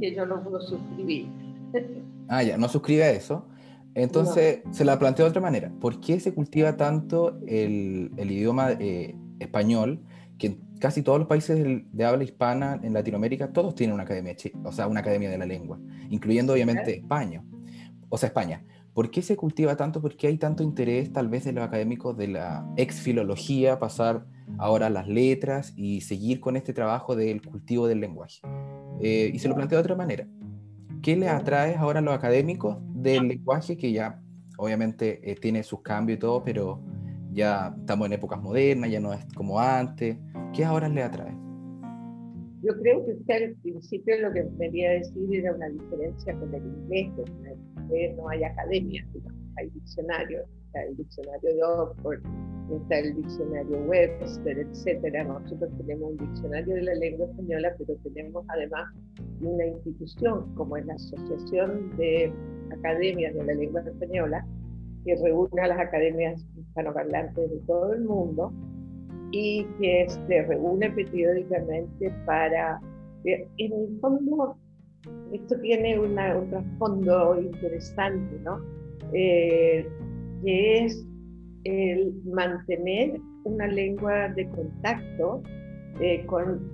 que 0.00 0.14
yo 0.14 0.26
no 0.26 0.42
puedo 0.44 0.60
suscribir? 0.60 1.26
ah, 2.28 2.42
ya, 2.42 2.56
no 2.56 2.68
suscribe 2.68 3.04
a 3.04 3.10
eso. 3.10 3.46
Entonces, 3.94 4.60
se 4.72 4.84
la 4.84 4.98
planteo 4.98 5.24
de 5.24 5.30
otra 5.30 5.40
manera. 5.40 5.72
¿Por 5.80 6.00
qué 6.00 6.20
se 6.20 6.34
cultiva 6.34 6.76
tanto 6.76 7.40
el, 7.46 8.12
idioma 8.18 8.72
eh, 8.72 9.16
español, 9.40 10.00
que 10.38 10.58
casi 10.80 11.02
todos 11.02 11.18
los 11.18 11.28
países 11.28 11.58
de, 11.92 12.04
habla 12.04 12.24
hispana 12.24 12.80
en 12.82 12.92
Latinoamérica, 12.92 13.52
todos 13.52 13.74
tienen 13.74 13.94
una 13.94 14.04
academia, 14.04 14.34
o 14.64 14.72
sea, 14.72 14.86
una 14.86 15.00
academia 15.00 15.30
de 15.30 15.38
la 15.38 15.46
lengua, 15.46 15.78
incluyendo 16.10 16.52
obviamente 16.52 16.96
España, 16.96 17.44
o 18.08 18.18
sea, 18.18 18.28
España. 18.28 18.64
¿Por 18.94 19.10
qué 19.10 19.20
se 19.20 19.36
cultiva 19.36 19.76
tanto? 19.76 20.00
¿Por 20.00 20.16
qué 20.16 20.28
hay 20.28 20.38
tanto 20.38 20.62
interés 20.62 21.12
tal 21.12 21.28
vez 21.28 21.44
de 21.44 21.52
los 21.52 21.62
académicos 21.62 22.16
de 22.16 22.28
la 22.28 22.66
ex 22.78 23.00
filología, 23.00 23.78
pasar 23.78 24.24
ahora 24.58 24.86
a 24.86 24.90
las 24.90 25.06
letras 25.06 25.74
y 25.76 26.00
seguir 26.00 26.40
con 26.40 26.56
este 26.56 26.72
trabajo 26.72 27.14
del 27.14 27.42
cultivo 27.42 27.88
del 27.88 28.00
lenguaje? 28.00 28.40
Eh, 29.02 29.30
y 29.34 29.38
se 29.38 29.48
lo 29.48 29.54
planteo 29.54 29.76
de 29.76 29.82
otra 29.82 29.96
manera. 29.96 30.26
¿Qué 31.02 31.14
les 31.14 31.28
atrae 31.28 31.76
ahora 31.76 31.98
a 31.98 32.02
los 32.02 32.14
académicos 32.14 32.78
del 32.80 33.28
lenguaje 33.28 33.76
que 33.76 33.92
ya 33.92 34.22
obviamente 34.56 35.30
eh, 35.30 35.34
tiene 35.34 35.62
sus 35.62 35.82
cambios 35.82 36.16
y 36.16 36.20
todo, 36.20 36.42
pero 36.42 36.80
ya 37.36 37.74
estamos 37.78 38.06
en 38.06 38.14
épocas 38.14 38.40
modernas, 38.42 38.90
ya 38.90 38.98
no 38.98 39.12
es 39.12 39.24
como 39.34 39.60
antes? 39.60 40.16
¿Qué 40.54 40.64
ahora 40.64 40.88
les 40.88 41.04
atrae? 41.04 41.36
Yo 42.62 42.72
creo 42.80 43.04
que 43.04 43.12
usted 43.12 43.44
al 43.44 43.54
principio 43.56 44.18
lo 44.20 44.32
que 44.32 44.48
quería 44.58 44.92
decir 44.92 45.36
era 45.36 45.54
una 45.54 45.68
diferencia 45.68 46.34
con 46.38 46.52
el 46.54 46.62
inglés, 46.64 47.10
que 47.90 48.14
no 48.16 48.28
hay 48.30 48.42
academias, 48.42 49.06
hay 49.58 49.68
diccionarios, 49.70 50.48
está 50.66 50.82
el 50.84 50.96
diccionario 50.96 51.54
de 51.54 51.62
Oxford, 51.62 52.20
está 52.74 52.98
el 52.98 53.14
diccionario 53.14 53.78
Webster, 53.82 54.58
etcétera. 54.58 55.24
Nosotros 55.24 55.70
tenemos 55.78 56.12
un 56.12 56.16
diccionario 56.16 56.74
de 56.74 56.82
la 56.82 56.94
lengua 56.94 57.26
española, 57.26 57.74
pero 57.78 57.94
tenemos 58.02 58.44
además 58.48 58.92
una 59.42 59.66
institución 59.66 60.54
como 60.54 60.78
es 60.78 60.86
la 60.86 60.94
Asociación 60.94 61.94
de 61.98 62.32
Academias 62.78 63.34
de 63.34 63.44
la 63.44 63.54
Lengua 63.54 63.82
Española, 63.82 64.46
que 65.04 65.14
reúne 65.22 65.62
a 65.62 65.68
las 65.68 65.78
academias 65.78 66.44
hispanoparlantes 66.76 67.50
de 67.50 67.58
todo 67.66 67.92
el 67.94 68.04
mundo 68.04 68.52
y 69.32 69.64
que 69.80 70.06
se 70.08 70.42
reúne 70.42 70.90
periódicamente 70.90 72.10
para, 72.24 72.80
en 73.24 73.72
el 73.72 73.98
fondo, 74.00 74.56
esto 75.32 75.58
tiene 75.60 75.98
un 75.98 76.14
trasfondo 76.50 77.40
interesante, 77.40 78.38
¿no? 78.44 78.60
Eh, 79.12 79.86
que 80.44 80.84
es 80.84 81.06
el 81.64 82.14
mantener 82.24 83.20
una 83.44 83.66
lengua 83.66 84.28
de 84.28 84.48
contacto 84.50 85.42
eh, 86.00 86.24
con, 86.26 86.70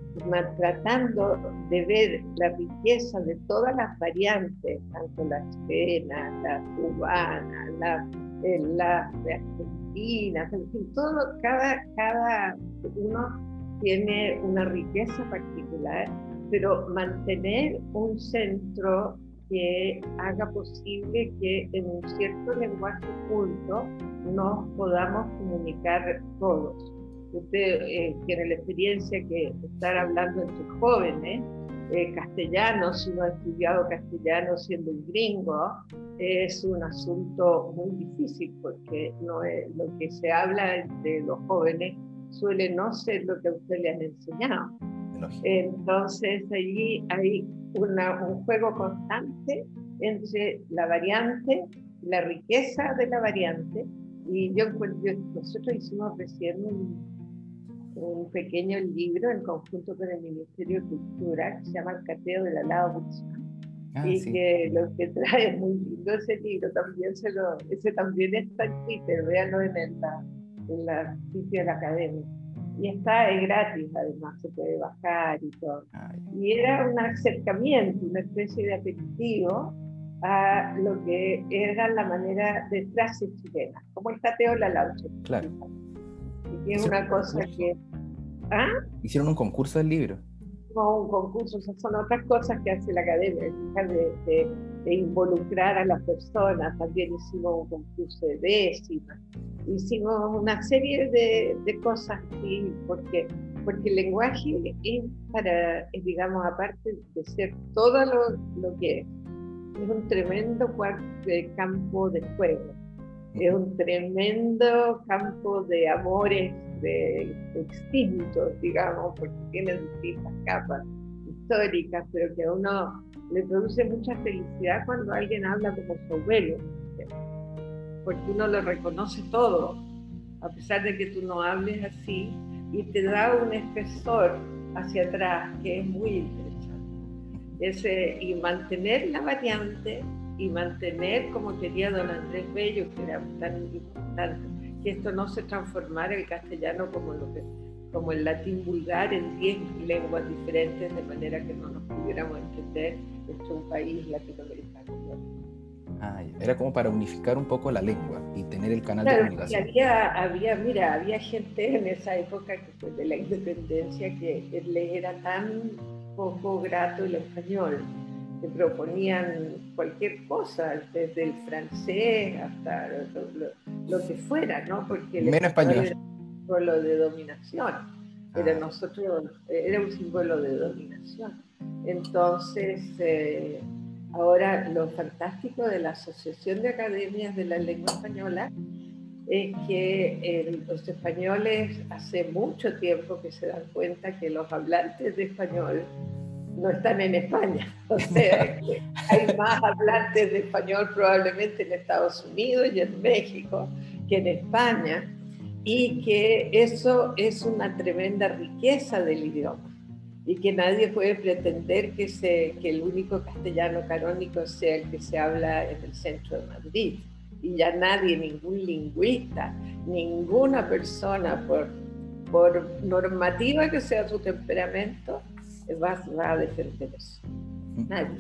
tratando 0.59 1.39
de 1.71 1.85
ver 1.87 2.21
la 2.37 2.51
riqueza 2.51 3.21
de 3.21 3.37
todas 3.47 3.75
las 3.77 3.99
variantes, 3.99 4.81
tanto 4.93 5.25
la 5.25 5.43
chilena, 5.51 6.31
la 6.43 6.77
cubana, 6.77 7.71
la, 7.79 8.09
eh, 8.45 8.59
la, 8.77 9.09
argentina, 9.09 10.49
en 10.53 10.71
fin, 10.71 10.93
todo, 10.95 11.19
cada, 11.43 11.83
cada 11.97 12.57
uno 12.97 13.79
tiene 13.83 14.41
una 14.43 14.65
riqueza 14.67 15.29
particular, 15.31 16.07
pero 16.51 16.89
mantener 16.89 17.81
un 17.93 18.19
centro 18.19 19.17
que 19.49 20.01
haga 20.19 20.51
posible 20.51 21.33
que 21.41 21.69
en 21.73 21.85
un 21.85 22.09
cierto 22.17 22.55
lenguaje 22.55 23.07
culto 23.29 23.85
nos 24.33 24.69
podamos 24.77 25.27
comunicar 25.39 26.23
todos. 26.39 26.93
Usted 27.33 27.83
eh, 27.83 28.17
tiene 28.27 28.47
la 28.47 28.55
experiencia 28.55 29.27
que 29.29 29.53
estar 29.75 29.97
hablando 29.97 30.43
entre 30.43 30.65
jóvenes, 30.81 31.43
eh, 31.91 32.13
castellano, 32.15 32.93
si 32.93 33.11
uno 33.11 33.23
ha 33.23 33.29
estudiado 33.29 33.89
castellano 33.89 34.57
siendo 34.57 34.91
un 34.91 35.05
gringo, 35.09 35.73
es 36.19 36.65
un 36.65 36.83
asunto 36.83 37.73
muy 37.77 38.05
difícil 38.05 38.55
porque 38.63 39.13
no 39.21 39.43
es, 39.43 39.75
lo 39.77 39.87
que 39.99 40.11
se 40.11 40.31
habla 40.31 40.77
entre 40.77 41.21
los 41.21 41.39
jóvenes 41.47 41.97
suele 42.31 42.71
no 42.71 42.93
ser 42.93 43.25
lo 43.25 43.41
que 43.43 43.49
a 43.49 43.53
usted 43.53 43.77
le 43.81 43.91
han 43.91 44.03
enseñado. 44.03 44.71
Entonces 45.45 46.43
allí 46.53 47.05
hay 47.11 47.47
un 47.75 48.45
juego 48.45 48.75
constante 48.75 49.67
entre 50.01 50.61
la 50.71 50.87
variante, 50.87 51.65
la 52.03 52.23
riqueza 52.23 52.95
de 52.99 53.07
la 53.07 53.21
variante, 53.21 53.87
y 54.29 54.53
yo, 54.55 54.67
nosotros 55.35 55.77
hicimos 55.77 56.17
recién 56.19 56.57
un, 57.95 58.31
pequeño 58.33 58.79
libro 58.81 59.31
en 59.31 59.43
conjunto 59.43 59.97
con 59.97 60.11
el 60.11 60.21
Ministerio 60.21 60.83
de 60.83 60.89
Cultura 60.89 61.59
que 61.59 61.65
se 61.67 61.73
llama 61.73 61.93
El 61.93 62.05
Cateo 62.05 62.45
de 62.45 62.53
la 62.53 62.63
Lava 62.65 63.03
ah, 63.95 64.09
y 64.09 64.23
que 64.23 64.71
lo 64.73 64.95
que 64.97 65.09
trae 65.09 65.51
es 65.51 65.59
muy 65.59 65.75
lindo 65.75 66.15
ese 66.15 66.37
libro, 66.39 66.71
también 66.73 67.17
se 67.17 67.31
lo, 67.31 67.59
ese 67.71 67.93
también 67.93 68.35
está 68.35 68.65
en 68.65 68.85
Twitter, 68.85 69.25
véanlo 69.25 69.61
en, 69.61 69.77
el, 69.77 69.95
en 70.69 70.87
la 70.87 71.17
sitio 71.33 71.61
de 71.61 71.65
la 71.67 71.73
academia 71.75 72.23
y 72.79 72.89
está 72.89 73.31
es 73.31 73.43
gratis 73.43 73.91
además, 73.95 74.41
se 74.41 74.49
puede 74.51 74.79
bajar 74.79 75.39
y 75.43 75.51
todo. 75.51 75.85
Y 76.35 76.53
era 76.53 76.89
un 76.89 76.99
acercamiento, 76.99 78.07
una 78.07 78.21
especie 78.21 78.67
de 78.67 78.75
aperitivo 78.75 79.75
a 80.23 80.77
lo 80.79 81.05
que 81.05 81.45
era 81.51 81.89
la 81.89 82.07
manera 82.09 82.69
de 82.71 82.87
frases 82.95 83.31
chilenas, 83.43 83.83
como 83.95 84.11
el 84.11 84.21
cateo 84.21 84.55
la 84.57 84.69
laucha. 84.69 85.07
Claro. 85.25 85.51
Que 86.65 86.75
es 86.75 86.87
una 86.87 87.09
cosa 87.09 87.41
que... 87.57 87.77
¿Ah? 88.51 88.69
Hicieron 89.03 89.29
un 89.29 89.35
concurso 89.35 89.79
del 89.79 89.89
libro. 89.89 90.19
No, 90.75 91.01
un 91.01 91.09
concurso, 91.09 91.61
son 91.61 91.95
otras 91.95 92.25
cosas 92.27 92.59
que 92.65 92.71
hace 92.71 92.93
la 92.93 93.03
academia, 93.03 93.53
de, 94.27 94.49
e 94.87 94.95
involucrar 94.95 95.79
a 95.79 95.85
las 95.85 96.03
personas. 96.03 96.79
También 96.79 97.15
hicimos 97.15 97.65
un 97.65 97.69
concurso 97.69 98.27
de 98.27 98.39
décimas, 98.39 99.19
hicimos 99.67 100.41
una 100.41 100.63
serie 100.63 101.11
de, 101.11 101.57
de 101.65 101.81
cosas 101.81 102.21
así, 102.31 102.73
porque, 102.87 103.29
porque 103.65 103.89
el 103.89 103.97
lenguaje 103.97 104.75
es 104.83 105.05
para, 105.31 105.87
digamos, 106.05 106.45
aparte 106.47 106.97
de 107.15 107.25
ser 107.25 107.55
todo 107.75 108.05
lo, 108.07 108.37
lo 108.61 108.79
que 108.79 109.01
es, 109.01 109.07
es 109.83 109.91
un 109.91 110.07
tremendo 110.09 110.75
campo 111.57 112.11
de 112.11 112.23
juego, 112.37 112.73
es 113.35 113.55
un 113.55 113.77
tremendo 113.77 115.03
campo 115.07 115.63
de 115.65 115.89
amores 115.89 116.53
de 116.81 117.35
extintos, 117.55 118.61
digamos, 118.61 119.15
porque 119.19 119.35
tiene 119.53 119.79
distintas 119.79 120.33
capas 120.45 120.83
históricas, 121.29 122.05
pero 122.13 122.35
que 122.35 122.45
a 122.45 122.53
uno 122.53 123.05
le 123.33 123.43
produce 123.45 123.85
mucha 123.85 124.15
felicidad 124.17 124.85
cuando 124.85 125.13
alguien 125.13 125.47
habla 125.47 125.75
como 125.75 125.95
su 126.07 126.15
abuelo, 126.15 126.57
porque 128.05 128.21
uno 128.29 128.49
lo 128.49 128.61
reconoce 128.61 129.23
todo, 129.31 129.77
a 130.43 130.49
pesar 130.51 130.83
de 130.83 130.99
que 130.99 131.07
tú 131.07 131.23
no 131.23 131.41
hables 131.41 131.85
así, 131.85 132.35
y 132.73 132.83
te 132.93 133.03
da 133.03 133.35
un 133.35 133.53
espesor 133.53 134.37
hacia 134.75 135.05
atrás 135.05 135.57
que 135.63 135.81
es 135.81 135.87
muy 135.87 136.11
interesante. 136.11 136.43
Ese, 137.61 138.19
y 138.21 138.35
mantener 138.35 139.11
la 139.11 139.21
variante 139.21 140.03
y 140.43 140.49
mantener, 140.49 141.31
como 141.31 141.57
quería 141.61 141.89
don 141.93 142.11
Andrés 142.11 142.53
Bello, 142.53 142.85
que 142.97 143.03
era 143.05 143.23
tan 143.39 143.63
importante, 143.63 144.75
que 144.83 144.91
esto 144.91 145.13
no 145.13 145.29
se 145.29 145.45
transformara 145.45 146.17
el 146.17 146.27
castellano 146.27 146.91
como, 146.91 147.15
lo 147.15 147.33
que, 147.33 147.45
como 147.93 148.11
el 148.11 148.25
latín 148.25 148.65
vulgar 148.65 149.15
en 149.15 149.39
10 149.39 149.59
lenguas 149.87 150.29
diferentes, 150.29 150.93
de 150.97 151.03
manera 151.03 151.39
que 151.47 151.55
no 151.55 151.69
nos 151.69 151.83
pudiéramos 151.85 152.39
entender. 152.39 152.99
Esto 153.31 153.45
es 153.45 153.51
un 153.51 153.69
país 153.69 154.05
latinoamericano. 154.09 154.93
Ah, 156.01 156.25
era 156.41 156.57
como 156.57 156.73
para 156.73 156.91
unificar 156.91 157.39
un 157.39 157.45
poco 157.45 157.71
la 157.71 157.81
lengua 157.81 158.21
y 158.35 158.43
tener 158.43 158.73
el 158.73 158.83
canal 158.83 159.05
de 159.05 159.19
comunicación. 159.19 159.63
Había, 159.63 160.23
había, 160.25 160.57
mira, 160.57 160.95
había 160.95 161.21
gente 161.21 161.77
en 161.77 161.87
esa 161.87 162.17
época 162.17 162.57
que 162.57 162.73
fue 162.81 162.91
de 162.91 163.05
la 163.05 163.15
independencia 163.15 164.09
que 164.19 164.65
le 164.67 164.99
era 164.99 165.15
tan 165.23 165.71
poco 166.17 166.61
grato 166.61 167.05
el 167.05 167.15
español, 167.15 167.85
que 168.43 168.49
proponían 168.49 169.73
cualquier 169.75 170.27
cosa, 170.27 170.83
desde 170.93 171.23
el 171.23 171.33
francés 171.47 172.39
hasta 172.41 172.89
lo, 173.89 174.07
que 174.07 174.15
fuera, 174.15 174.65
¿no? 174.67 174.87
Porque 174.87 175.21
el 175.21 175.27
Menos 175.27 175.49
español 175.49 175.87
era 175.87 175.97
un 175.97 176.37
símbolo 176.39 176.83
de 176.83 176.97
dominación, 176.99 177.75
era, 178.35 178.53
ah. 178.53 178.61
nosotros, 178.61 179.31
era 179.49 179.81
un 179.81 179.91
símbolo 179.91 180.43
de 180.43 180.57
dominación. 180.57 181.43
Entonces, 181.87 182.83
eh, 182.99 183.61
Ahora, 184.15 184.69
lo 184.69 184.91
fantástico 184.91 185.67
de 185.67 185.79
la 185.79 185.91
Asociación 185.91 186.61
de 186.61 186.69
Academias 186.69 187.35
de 187.35 187.47
la 187.47 187.57
Lengua 187.57 187.95
Española 187.95 188.53
es 189.27 189.57
que 189.67 190.63
los 190.69 190.87
españoles 190.87 191.79
hace 191.89 192.25
mucho 192.25 192.79
tiempo 192.79 193.23
que 193.23 193.33
se 193.33 193.47
dan 193.47 193.63
cuenta 193.73 194.19
que 194.19 194.29
los 194.29 194.53
hablantes 194.53 195.17
de 195.17 195.23
español 195.23 195.85
no 196.57 196.71
están 196.71 197.01
en 197.01 197.15
España. 197.15 197.67
O 197.89 197.99
sea, 197.99 198.59
que 198.59 198.83
hay 199.11 199.37
más 199.37 199.63
hablantes 199.63 200.33
de 200.33 200.39
español 200.39 200.89
probablemente 200.95 201.63
en 201.63 201.75
Estados 201.75 202.25
Unidos 202.25 202.69
y 202.73 202.81
en 202.81 203.03
México 203.03 203.69
que 204.09 204.17
en 204.17 204.27
España 204.29 205.05
y 205.63 206.03
que 206.03 206.49
eso 206.53 207.13
es 207.19 207.43
una 207.43 207.77
tremenda 207.77 208.29
riqueza 208.29 209.03
del 209.03 209.27
idioma 209.27 209.73
y 210.25 210.37
que 210.37 210.53
nadie 210.53 210.89
puede 210.89 211.17
pretender 211.17 211.93
que, 211.93 212.09
se, 212.09 212.55
que 212.61 212.71
el 212.71 212.83
único 212.83 213.23
castellano 213.23 213.81
canónico 213.89 214.47
sea 214.47 214.77
el 214.77 214.91
que 214.91 215.01
se 215.01 215.19
habla 215.19 215.69
en 215.69 215.83
el 215.83 215.95
centro 215.95 216.41
de 216.41 216.47
Madrid. 216.47 217.01
Y 217.43 217.57
ya 217.57 217.75
nadie, 217.75 218.17
ningún 218.17 218.65
lingüista, 218.65 219.53
ninguna 219.87 220.69
persona, 220.69 221.45
por, 221.49 221.69
por 222.31 222.83
normativa 222.85 223.69
que 223.69 223.81
sea 223.81 224.09
su 224.09 224.21
temperamento, 224.21 225.23
va, 225.83 226.03
va 226.17 226.33
a 226.33 226.37
defender 226.37 226.95
eso. 226.95 227.21
Nadie. 227.89 228.19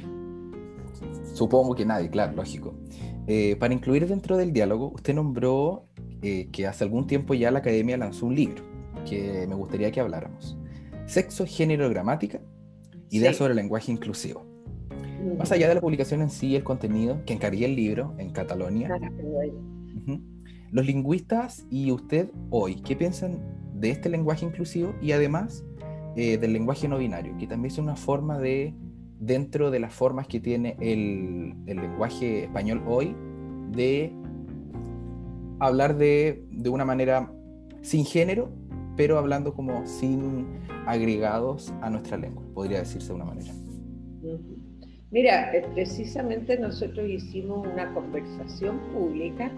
Supongo 1.34 1.74
que 1.74 1.84
nadie, 1.84 2.10
claro, 2.10 2.32
lógico. 2.34 2.74
Eh, 3.26 3.56
para 3.56 3.72
incluir 3.72 4.06
dentro 4.06 4.36
del 4.36 4.52
diálogo, 4.52 4.92
usted 4.94 5.14
nombró 5.14 5.86
eh, 6.22 6.48
que 6.52 6.66
hace 6.66 6.84
algún 6.84 7.06
tiempo 7.06 7.34
ya 7.34 7.50
la 7.50 7.60
academia 7.60 7.96
lanzó 7.96 8.26
un 8.26 8.34
libro 8.34 8.62
que 9.08 9.46
me 9.48 9.54
gustaría 9.54 9.90
que 9.90 10.00
habláramos. 10.00 10.56
Sexo, 11.06 11.44
Género, 11.46 11.88
Gramática, 11.88 12.40
Ideas 13.10 13.36
sobre 13.36 13.50
el 13.50 13.56
lenguaje 13.56 13.92
inclusivo. 13.92 14.46
Más 15.36 15.52
allá 15.52 15.68
de 15.68 15.74
la 15.74 15.82
publicación 15.82 16.22
en 16.22 16.30
sí, 16.30 16.56
el 16.56 16.64
contenido 16.64 17.22
que 17.26 17.34
encargué 17.34 17.66
el 17.66 17.76
libro 17.76 18.14
en 18.16 18.30
Catalonia, 18.30 18.88
los 20.70 20.86
lingüistas 20.86 21.66
y 21.70 21.92
usted 21.92 22.30
hoy, 22.48 22.76
¿qué 22.76 22.96
piensan 22.96 23.38
de 23.74 23.90
este 23.90 24.08
lenguaje 24.08 24.46
inclusivo 24.46 24.94
y 25.02 25.12
además 25.12 25.62
eh, 26.16 26.38
del 26.38 26.52
lenguaje 26.52 26.88
no 26.88 26.98
binario, 26.98 27.36
que 27.38 27.46
también 27.46 27.72
es 27.72 27.78
una 27.78 27.96
forma 27.96 28.38
de, 28.38 28.74
dentro 29.18 29.70
de 29.70 29.80
las 29.80 29.94
formas 29.94 30.26
que 30.26 30.40
tiene 30.40 30.76
el, 30.80 31.54
el 31.66 31.76
lenguaje 31.76 32.44
español 32.44 32.82
hoy, 32.86 33.14
de 33.70 34.12
hablar 35.58 35.96
de, 35.96 36.44
de 36.50 36.68
una 36.68 36.84
manera 36.84 37.32
sin 37.82 38.04
género, 38.04 38.50
pero 38.96 39.18
hablando 39.18 39.54
como 39.54 39.86
sin 39.86 40.46
agregados 40.86 41.72
a 41.80 41.90
nuestra 41.90 42.16
lengua, 42.16 42.42
podría 42.54 42.80
decirse 42.80 43.08
de 43.08 43.14
una 43.14 43.24
manera. 43.24 43.52
Mira, 45.10 45.54
eh, 45.54 45.66
precisamente 45.74 46.58
nosotros 46.58 47.08
hicimos 47.08 47.66
una 47.66 47.92
conversación 47.92 48.78
pública 48.92 49.50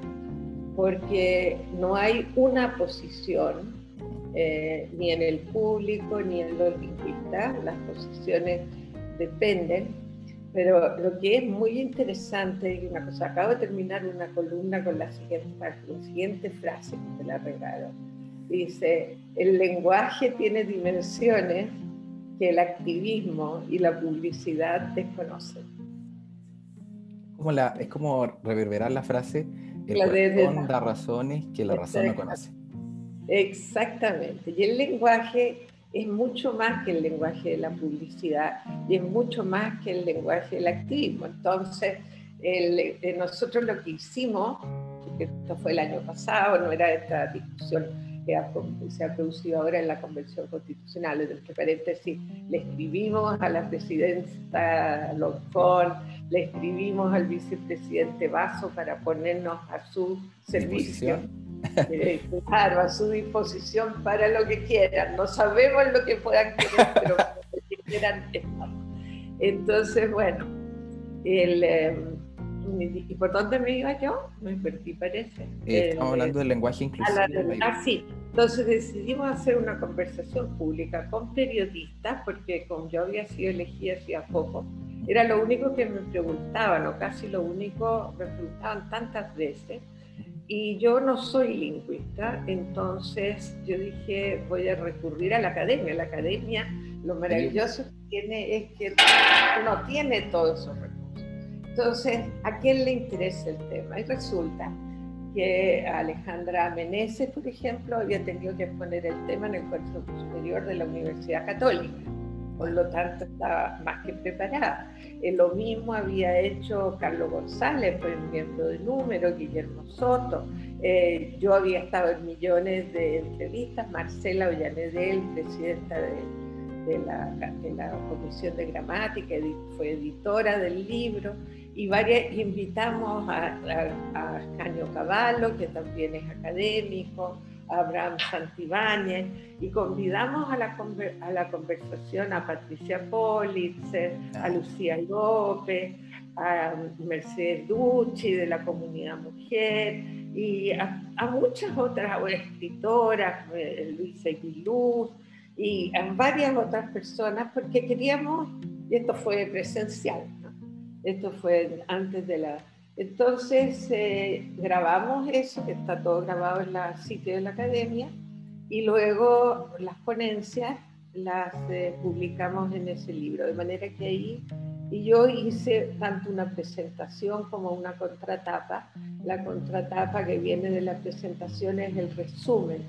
porque 0.77 1.59
no 1.79 1.95
hay 1.95 2.27
una 2.35 2.77
posición 2.77 3.74
eh, 4.35 4.88
ni 4.97 5.11
en 5.11 5.23
el 5.23 5.38
público 5.40 6.20
ni 6.20 6.40
en 6.40 6.59
los 6.59 6.79
lingüistas, 6.79 7.62
las 7.64 7.77
posiciones 7.87 8.62
dependen, 9.18 9.88
pero 10.53 10.97
lo 10.99 11.18
que 11.18 11.37
es 11.37 11.44
muy 11.44 11.81
interesante 11.81 12.75
y 12.75 12.87
una 12.87 13.05
cosa, 13.05 13.27
acabo 13.27 13.51
de 13.51 13.57
terminar 13.57 14.07
una 14.07 14.29
columna 14.29 14.85
con 14.85 14.99
la 14.99 15.11
siguiente, 15.11 15.49
la 15.59 16.03
siguiente 16.03 16.51
frase 16.51 16.97
que 16.97 17.23
te 17.23 17.25
la 17.25 17.38
regalo 17.38 17.88
dice, 18.49 19.18
el 19.37 19.59
lenguaje 19.59 20.31
tiene 20.31 20.64
dimensiones 20.64 21.70
que 22.38 22.51
el 22.51 22.59
activismo 22.59 23.62
y 23.68 23.79
la 23.79 24.01
publicidad 24.01 24.81
desconocen. 24.94 25.64
Como 27.37 27.53
la, 27.53 27.68
es 27.79 27.88
como 27.88 28.27
reverberar 28.42 28.90
la 28.90 29.03
frase, 29.03 29.47
el 29.87 29.99
corazón 29.99 30.66
da 30.66 30.81
razones 30.81 31.44
que 31.55 31.64
la 31.64 31.77
razón 31.77 32.07
no 32.07 32.14
conoce. 32.14 32.51
Exactamente, 33.29 34.53
y 34.57 34.63
el 34.65 34.79
lenguaje 34.79 35.67
es 35.95 36.07
mucho 36.09 36.53
más 36.53 36.85
que 36.85 36.91
el 36.91 37.03
lenguaje 37.03 37.51
de 37.51 37.57
la 37.59 37.71
publicidad 37.71 38.61
y 38.89 38.97
es 38.97 39.03
mucho 39.03 39.45
más 39.45 39.83
que 39.83 39.93
el 39.93 40.05
lenguaje 40.05 40.57
del 40.57 40.67
activismo. 40.67 41.27
Entonces, 41.27 41.99
eh, 42.43 43.15
nosotros 43.17 43.65
lo 43.65 43.83
que 43.83 43.91
hicimos, 43.91 44.59
que 45.17 45.25
esto 45.25 45.57
fue 45.57 45.73
el 45.73 45.79
año 45.79 46.01
pasado, 46.01 46.59
no 46.59 46.73
era 46.73 46.93
esta 46.93 47.29
discusión 47.29 47.87
que 48.27 48.37
se 48.89 49.05
ha 49.05 49.15
producido 49.15 49.61
ahora 49.61 49.79
en 49.79 49.87
la 49.87 50.01
Convención 50.01 50.47
Constitucional. 50.49 51.21
Entre 51.21 51.55
paréntesis, 51.55 52.19
le 52.51 52.59
escribimos 52.59 53.41
a 53.41 53.49
la 53.49 53.69
presidenta 53.69 55.13
Lonfón, 55.13 55.95
le 56.31 56.45
escribimos 56.45 57.15
al 57.15 57.27
vicepresidente 57.27 58.29
Vaso 58.29 58.71
para 58.71 58.99
ponernos 59.01 59.59
a 59.71 59.85
su 59.93 60.19
servicio. 60.43 61.21
Eh, 61.90 62.20
claro, 62.46 62.81
a 62.81 62.88
su 62.88 63.11
disposición 63.11 64.03
para 64.03 64.29
lo 64.29 64.46
que 64.46 64.64
quieran. 64.64 65.16
No 65.16 65.27
sabemos 65.27 65.83
lo 65.92 66.05
que 66.05 66.16
puedan 66.16 66.57
querer, 66.57 66.88
pero 66.94 67.16
lo 67.16 67.68
que 67.68 67.77
quieran 67.85 68.24
estamos. 68.33 68.70
Entonces, 69.40 70.11
bueno, 70.11 70.46
el, 71.24 71.64
em, 71.64 72.14
¿Y 72.79 73.14
por 73.14 73.33
dónde 73.33 73.59
me 73.59 73.79
iba 73.79 73.98
yo? 74.00 74.31
Me 74.40 74.57
perdí, 74.57 74.94
parece. 74.94 75.42
Eh, 75.66 75.90
estamos 75.90 76.12
hablando 76.12 76.38
del 76.38 76.48
lenguaje 76.48 76.85
inclusivo. 76.85 77.18
Ah, 77.61 77.81
sí. 77.85 78.05
Entonces 78.31 78.66
decidimos 78.66 79.31
hacer 79.31 79.57
una 79.57 79.79
conversación 79.79 80.57
pública 80.59 81.09
con 81.11 81.35
periodistas, 81.35 82.22
porque 82.24 82.66
como 82.66 82.88
yo 82.88 83.03
había 83.03 83.27
sido 83.27 83.50
elegida 83.50 83.94
hacía 83.94 84.27
poco, 84.27 84.64
era 85.07 85.24
lo 85.24 85.42
único 85.42 85.74
que 85.74 85.87
me 85.87 86.00
preguntaban, 86.00 86.87
o 86.87 86.98
casi 86.98 87.29
lo 87.29 87.42
único, 87.42 88.14
me 88.18 88.27
preguntaban 88.27 88.90
tantas 88.90 89.35
veces. 89.37 89.83
Y 90.46 90.78
yo 90.78 91.00
no 91.00 91.16
soy 91.16 91.54
lingüista, 91.54 92.44
entonces 92.46 93.57
yo 93.64 93.78
dije, 93.78 94.44
voy 94.48 94.68
a 94.68 94.74
recurrir 94.74 95.35
a 95.35 95.40
la 95.40 95.48
academia. 95.48 95.94
La 95.94 96.02
academia, 96.04 96.68
lo 97.02 97.14
maravilloso 97.14 97.85
que 97.85 97.90
tiene 98.11 98.57
es 98.57 98.72
que 98.78 98.94
no 99.64 99.87
tiene 99.87 100.22
todos 100.30 100.61
esos 100.61 100.78
recursos 100.78 100.94
entonces, 101.76 102.20
¿a 102.44 102.57
quién 102.61 102.85
le 102.85 102.92
interesa 102.92 103.50
el 103.50 103.57
tema? 103.68 103.98
Y 103.98 104.04
resulta 104.04 104.70
que 105.35 105.85
Alejandra 105.88 106.72
Meneses, 106.72 107.30
por 107.30 107.48
ejemplo, 107.48 107.96
había 107.96 108.24
tenido 108.24 108.57
que 108.57 108.62
exponer 108.62 109.04
el 109.04 109.26
tema 109.26 109.48
en 109.48 109.57
el 109.57 109.62
Cuerpo 109.64 110.04
Superior 110.16 110.64
de 110.66 110.74
la 110.76 110.85
Universidad 110.85 111.44
Católica. 111.46 112.13
Por 112.57 112.71
lo 112.71 112.87
tanto 112.88 113.25
estaba 113.25 113.81
más 113.85 114.05
que 114.05 114.12
preparada. 114.12 114.93
Eh, 115.23 115.33
lo 115.33 115.51
mismo 115.51 115.95
había 115.95 116.38
hecho 116.38 116.97
Carlos 117.01 117.31
González, 117.31 118.01
fue 118.01 118.17
miembro 118.31 118.67
de 118.69 118.79
Número, 118.79 119.37
Guillermo 119.37 119.87
Soto. 119.87 120.47
Eh, 120.83 121.37
yo 121.40 121.55
había 121.55 121.81
estado 121.81 122.12
en 122.12 122.27
millones 122.27 122.93
de 122.93 123.19
entrevistas, 123.19 123.90
Marcela 123.90 124.49
Ollanedel, 124.49 125.23
presidenta 125.35 125.99
de, 125.99 126.99
la, 127.07 127.31
de, 127.62 127.75
la, 127.75 127.90
Comisión 128.09 128.57
de 128.57 128.67
Gramática, 128.67 129.35
fue 129.77 129.93
editora 129.93 130.59
del 130.59 130.87
libro, 130.87 131.33
y 131.75 131.88
varias, 131.88 132.33
invitamos 132.33 133.29
a, 133.29 133.59
a, 134.14 134.37
a 134.37 134.40
Caño 134.59 134.93
Cavallo, 134.93 135.57
que 135.57 135.67
también 135.69 136.14
es 136.14 136.31
académico, 136.31 137.38
Abraham 137.68 138.16
Santibáñez 138.31 139.27
y 139.61 139.70
convidamos 139.70 140.50
a 140.50 140.57
la, 140.57 140.77
a 141.20 141.31
la 141.31 141.50
conversación 141.50 142.33
a 142.33 142.46
Patricia 142.46 143.00
Politzer, 143.11 144.16
a 144.40 144.48
Lucía 144.48 144.98
López, 145.09 145.96
a 146.37 146.74
Mercedes 146.98 147.68
Ducci 147.68 148.33
de 148.33 148.46
la 148.46 148.64
comunidad 148.64 149.18
mujer 149.18 150.03
y 150.35 150.72
a, 150.72 151.00
muchas 151.31 151.77
otras 151.79 152.20
escritoras, 152.29 153.46
eh, 153.55 153.94
Luisa 153.96 154.31
Aguiluz 154.31 155.11
y 155.57 155.92
a 155.96 156.12
varias 156.12 156.57
otras 156.57 156.90
personas 156.90 157.53
porque 157.55 157.87
queríamos, 157.87 158.48
y 158.90 158.96
esto 158.96 159.14
fue 159.14 159.46
presencial, 159.46 160.24
esto 161.05 161.31
fue 161.33 161.85
antes 161.87 162.27
de 162.27 162.38
la 162.38 162.59
entonces 162.96 163.88
eh, 163.90 164.50
grabamos 164.59 165.28
eso, 165.33 165.64
que 165.66 165.72
está 165.72 166.02
todo 166.02 166.22
grabado 166.22 166.61
en 166.61 166.72
la 166.72 166.96
sitio 166.96 167.35
de 167.35 167.40
la 167.40 167.50
academia, 167.50 168.11
y 168.68 168.83
luego 168.83 169.70
las 169.78 169.96
ponencias 169.98 170.78
las 171.12 171.54
eh, 171.70 171.96
publicamos 172.02 172.74
en 172.74 172.88
ese 172.88 173.12
libro, 173.12 173.46
de 173.46 173.54
manera 173.54 173.88
que 173.88 174.04
ahí, 174.04 174.44
y 174.90 175.04
yo 175.04 175.28
hice 175.28 175.94
tanto 175.98 176.30
una 176.30 176.54
presentación 176.54 177.44
como 177.50 177.70
una 177.70 177.96
contratapa. 177.96 178.90
La 179.24 179.42
contratapa 179.42 180.24
que 180.24 180.38
viene 180.38 180.70
de 180.70 180.83
la 180.83 180.98
presentación 180.98 181.80
es 181.80 181.96
el 181.96 182.14
resumen 182.14 182.83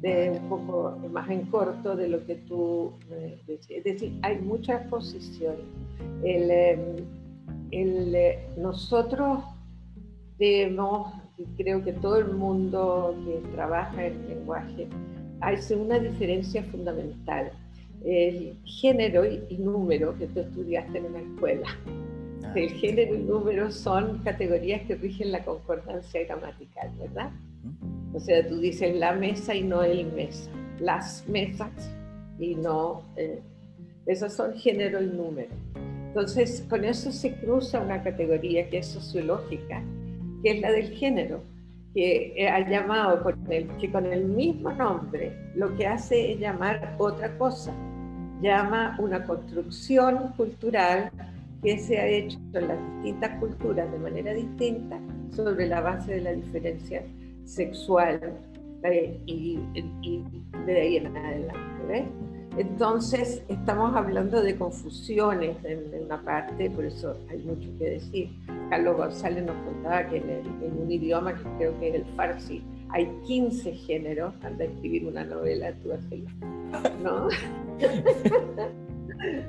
de 0.00 0.30
un 0.30 0.48
poco 0.48 0.98
más 1.10 1.30
en 1.30 1.46
corto 1.46 1.96
de 1.96 2.08
lo 2.08 2.26
que 2.26 2.34
tú 2.34 2.92
eh, 3.10 3.38
decías. 3.46 3.78
Es 3.78 3.84
decir, 3.84 4.18
hay 4.22 4.38
mucha 4.38 4.76
exposición. 4.76 5.56
El, 6.22 6.50
em, 6.50 6.96
el, 7.70 8.16
nosotros 8.56 9.44
debemos, 10.38 11.12
y 11.38 11.44
creo 11.62 11.82
que 11.84 11.92
todo 11.92 12.16
el 12.16 12.32
mundo 12.32 13.14
que 13.24 13.40
trabaja 13.54 14.06
en 14.06 14.28
lenguaje, 14.28 14.88
hace 15.40 15.76
una 15.76 15.98
diferencia 15.98 16.62
fundamental. 16.64 17.52
El 18.04 18.56
género 18.64 19.24
y, 19.24 19.56
número 19.58 20.16
que 20.18 20.26
tú 20.28 20.40
estudiaste 20.40 20.98
en 20.98 21.06
una 21.06 21.20
escuela. 21.20 21.68
Ah, 22.44 22.52
el 22.54 22.70
género 22.70 23.14
y 23.14 23.18
número 23.18 23.70
son 23.70 24.18
categorías 24.18 24.82
que 24.82 24.94
rigen 24.96 25.32
la 25.32 25.44
concordancia 25.44 26.24
gramatical, 26.24 26.90
¿verdad? 26.98 27.30
O 28.14 28.20
sea, 28.20 28.46
tú 28.46 28.58
dices 28.58 28.94
la 28.96 29.12
mesa 29.12 29.54
y 29.54 29.62
no 29.62 29.82
el 29.82 30.12
mesa, 30.12 30.50
las 30.78 31.26
mesas 31.28 31.70
y 32.38 32.54
no... 32.54 33.02
Eh, 33.16 33.40
esos 34.06 34.34
son 34.34 34.54
género 34.54 35.02
y 35.02 35.06
número. 35.06 35.50
Entonces, 36.16 36.64
con 36.70 36.82
eso 36.82 37.12
se 37.12 37.34
cruza 37.34 37.78
una 37.78 38.02
categoría 38.02 38.70
que 38.70 38.78
es 38.78 38.86
sociológica, 38.86 39.82
que 40.42 40.52
es 40.52 40.60
la 40.62 40.72
del 40.72 40.88
género, 40.92 41.42
que 41.92 42.48
ha 42.50 42.66
llamado 42.66 43.22
con 43.22 43.34
el, 43.52 43.68
que 43.76 43.92
con 43.92 44.06
el 44.06 44.24
mismo 44.24 44.72
nombre 44.72 45.36
lo 45.54 45.76
que 45.76 45.86
hace 45.86 46.32
es 46.32 46.40
llamar 46.40 46.96
otra 46.96 47.36
cosa, 47.36 47.74
llama 48.40 48.96
una 48.98 49.26
construcción 49.26 50.32
cultural 50.38 51.10
que 51.62 51.78
se 51.78 51.98
ha 51.98 52.06
hecho 52.06 52.38
en 52.54 52.68
las 52.68 52.78
distintas 52.94 53.38
culturas 53.38 53.92
de 53.92 53.98
manera 53.98 54.32
distinta 54.32 54.98
sobre 55.32 55.66
la 55.66 55.82
base 55.82 56.14
de 56.14 56.20
la 56.22 56.32
diferencia 56.32 57.02
sexual 57.44 58.38
eh, 58.84 59.20
y, 59.26 59.60
y, 60.00 60.24
de 60.64 60.80
ahí 60.80 60.96
en 60.96 61.14
adelante. 61.14 61.86
¿ves? 61.86 62.04
Entonces, 62.58 63.42
estamos 63.48 63.94
hablando 63.94 64.42
de 64.42 64.56
confusiones 64.56 65.56
en, 65.64 66.04
una 66.04 66.22
parte, 66.22 66.70
por 66.70 66.86
eso 66.86 67.14
hay 67.28 67.38
mucho 67.38 67.68
que 67.78 67.90
decir. 67.90 68.30
Carlos 68.70 68.96
González 68.96 69.44
nos 69.44 69.56
contaba 69.64 70.08
que 70.08 70.16
en, 70.16 70.80
un 70.80 70.90
idioma 70.90 71.34
que 71.34 71.42
creo 71.58 71.78
que 71.78 71.88
es 71.90 71.94
el 71.96 72.04
farsi 72.16 72.62
hay 72.90 73.06
15 73.26 73.72
géneros. 73.72 74.32
Anda 74.42 74.64
a 74.64 74.68
escribir 74.68 75.06
una 75.06 75.24
novela, 75.24 75.72
tú 75.82 75.92
haces 75.92 76.20
¿no? 77.02 77.28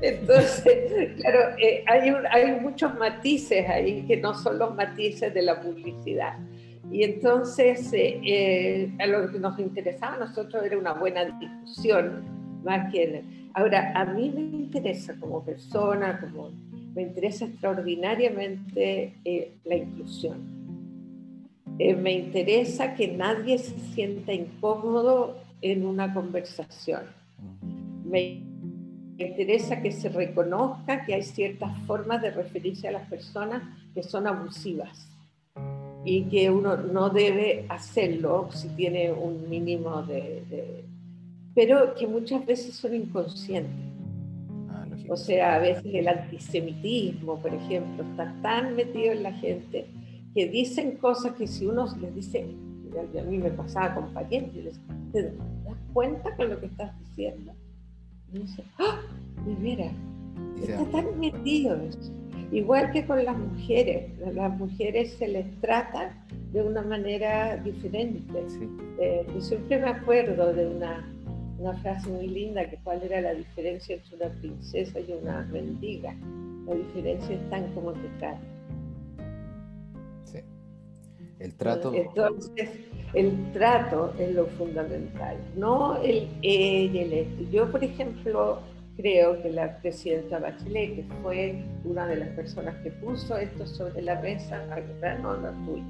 Entonces, 0.01 1.13
claro, 1.17 1.39
eh, 1.61 1.83
hay, 1.87 2.13
hay 2.31 2.59
muchos 2.59 2.93
matices 2.95 3.69
ahí 3.69 4.05
que 4.05 4.17
no 4.17 4.33
son 4.33 4.59
los 4.59 4.75
matices 4.75 5.33
de 5.33 5.41
la 5.43 5.61
publicidad. 5.61 6.37
Y 6.91 7.03
entonces, 7.03 7.91
eh, 7.93 8.19
eh, 8.25 8.91
a 8.99 9.07
lo 9.07 9.29
que 9.29 9.39
nos 9.39 9.59
interesaba 9.59 10.15
a 10.15 10.19
nosotros 10.19 10.63
era 10.63 10.77
una 10.77 10.93
buena 10.93 11.25
discusión 11.25 12.36
más 12.67 12.91
que... 12.91 13.23
Ahora, 13.53 13.93
a 13.95 14.05
mí 14.05 14.29
me 14.29 14.41
interesa 14.41 15.15
como 15.19 15.43
persona, 15.43 16.19
como 16.19 16.51
me 16.93 17.01
interesa 17.01 17.45
extraordinariamente 17.45 19.13
eh, 19.23 19.53
la 19.63 19.75
inclusión. 19.75 20.37
Eh, 21.79 21.95
me 21.95 22.11
interesa 22.11 22.93
que 22.95 23.07
nadie 23.07 23.57
se 23.57 23.79
sienta 23.93 24.33
incómodo 24.33 25.37
en 25.61 25.85
una 25.85 26.13
conversación. 26.13 27.03
Me 28.03 28.41
interesa 29.17 29.81
que 29.81 29.91
se 29.91 30.09
reconozca 30.09 31.05
que 31.05 31.13
hay 31.13 31.23
ciertas 31.23 31.71
formas 31.87 32.21
de 32.21 32.31
referirse 32.31 32.87
a 32.87 32.91
las 32.91 33.07
personas 33.07 33.63
que 33.93 34.03
son 34.03 34.27
abusivas 34.27 35.07
y 36.03 36.23
que 36.23 36.49
uno 36.49 36.77
no 36.77 37.09
debe 37.09 37.65
hacerlo 37.69 38.49
si 38.51 38.69
tiene 38.69 39.11
un 39.11 39.49
mínimo 39.49 40.03
de 40.03 40.83
pero 41.57 41.95
que 41.95 42.05
muchas 42.05 42.45
veces 42.45 42.75
son 42.75 42.93
inconscientes. 42.93 43.73
Ah, 44.69 44.85
o 45.09 45.17
sea, 45.17 45.55
a 45.55 45.57
veces 45.57 45.85
el 45.91 46.07
antisemitismo, 46.07 47.41
por 47.41 47.51
ejemplo, 47.51 48.03
está 48.11 48.31
tan 48.43 48.75
metido 48.75 49.11
en 49.11 49.23
la 49.23 49.33
gente 49.33 49.87
que 50.35 50.47
dicen 50.49 50.97
cosas 50.97 51.33
que 51.33 51.47
si 51.47 51.65
uno 51.65 51.87
les 51.99 52.13
dice, 52.13 52.45
a 53.19 53.23
mí 53.23 53.39
me 53.39 53.49
pasaba 53.49 53.95
con 53.95 54.13
parientes, 54.13 54.65
les 54.65 54.79
¿te 55.11 55.23
das 55.23 55.33
cuenta 55.93 56.35
con 56.35 56.51
lo 56.51 56.59
que 56.59 56.67
estás 56.67 56.91
diciendo? 56.99 57.53
Y 58.31 58.37
dice, 58.37 58.63
¡ah! 58.77 59.01
mira, 59.59 59.91
está 60.61 60.85
tan 60.91 61.19
metido 61.19 61.75
eso. 61.81 62.11
Igual 62.51 62.91
que 62.91 63.03
con 63.03 63.25
las 63.25 63.35
mujeres, 63.35 64.11
las 64.35 64.55
mujeres 64.55 65.13
se 65.13 65.27
les 65.27 65.59
trata 65.59 66.23
de 66.53 66.61
una 66.61 66.83
manera 66.83 67.57
diferente. 67.57 68.45
Eh, 68.99 69.25
yo 69.33 69.41
siempre 69.41 69.79
me 69.79 69.89
acuerdo 69.89 70.53
de 70.53 70.67
una 70.67 71.16
una 71.59 71.73
frase 71.75 72.09
muy 72.09 72.27
linda, 72.27 72.69
que 72.69 72.77
cuál 72.83 73.01
era 73.03 73.21
la 73.21 73.33
diferencia 73.33 73.95
entre 73.95 74.15
una 74.15 74.29
princesa 74.39 74.99
y 74.99 75.11
una 75.11 75.41
mendiga. 75.51 76.15
La 76.67 76.75
diferencia 76.75 77.35
está 77.35 77.57
en 77.57 77.73
cómo 77.73 77.93
te 77.93 78.07
trata. 78.19 78.41
Sí. 80.25 80.39
El 81.39 81.55
trato. 81.55 81.93
Entonces, 81.93 82.69
el 83.13 83.51
trato 83.53 84.13
es 84.19 84.35
lo 84.35 84.47
fundamental, 84.47 85.37
no 85.55 86.01
el 86.01 86.27
ella, 86.41 87.01
el 87.01 87.13
esto. 87.13 87.43
Yo, 87.51 87.71
por 87.71 87.83
ejemplo, 87.83 88.59
creo 88.97 89.41
que 89.41 89.51
la 89.51 89.77
presidenta 89.77 90.39
Bachelet, 90.39 90.95
que 90.95 91.05
fue 91.21 91.63
una 91.85 92.07
de 92.07 92.17
las 92.17 92.29
personas 92.29 92.75
que 92.83 92.91
puso 92.91 93.37
esto 93.37 93.65
sobre 93.65 94.01
la 94.01 94.19
mesa, 94.21 94.65
no 95.21 95.37
la 95.37 95.51
tuya, 95.65 95.85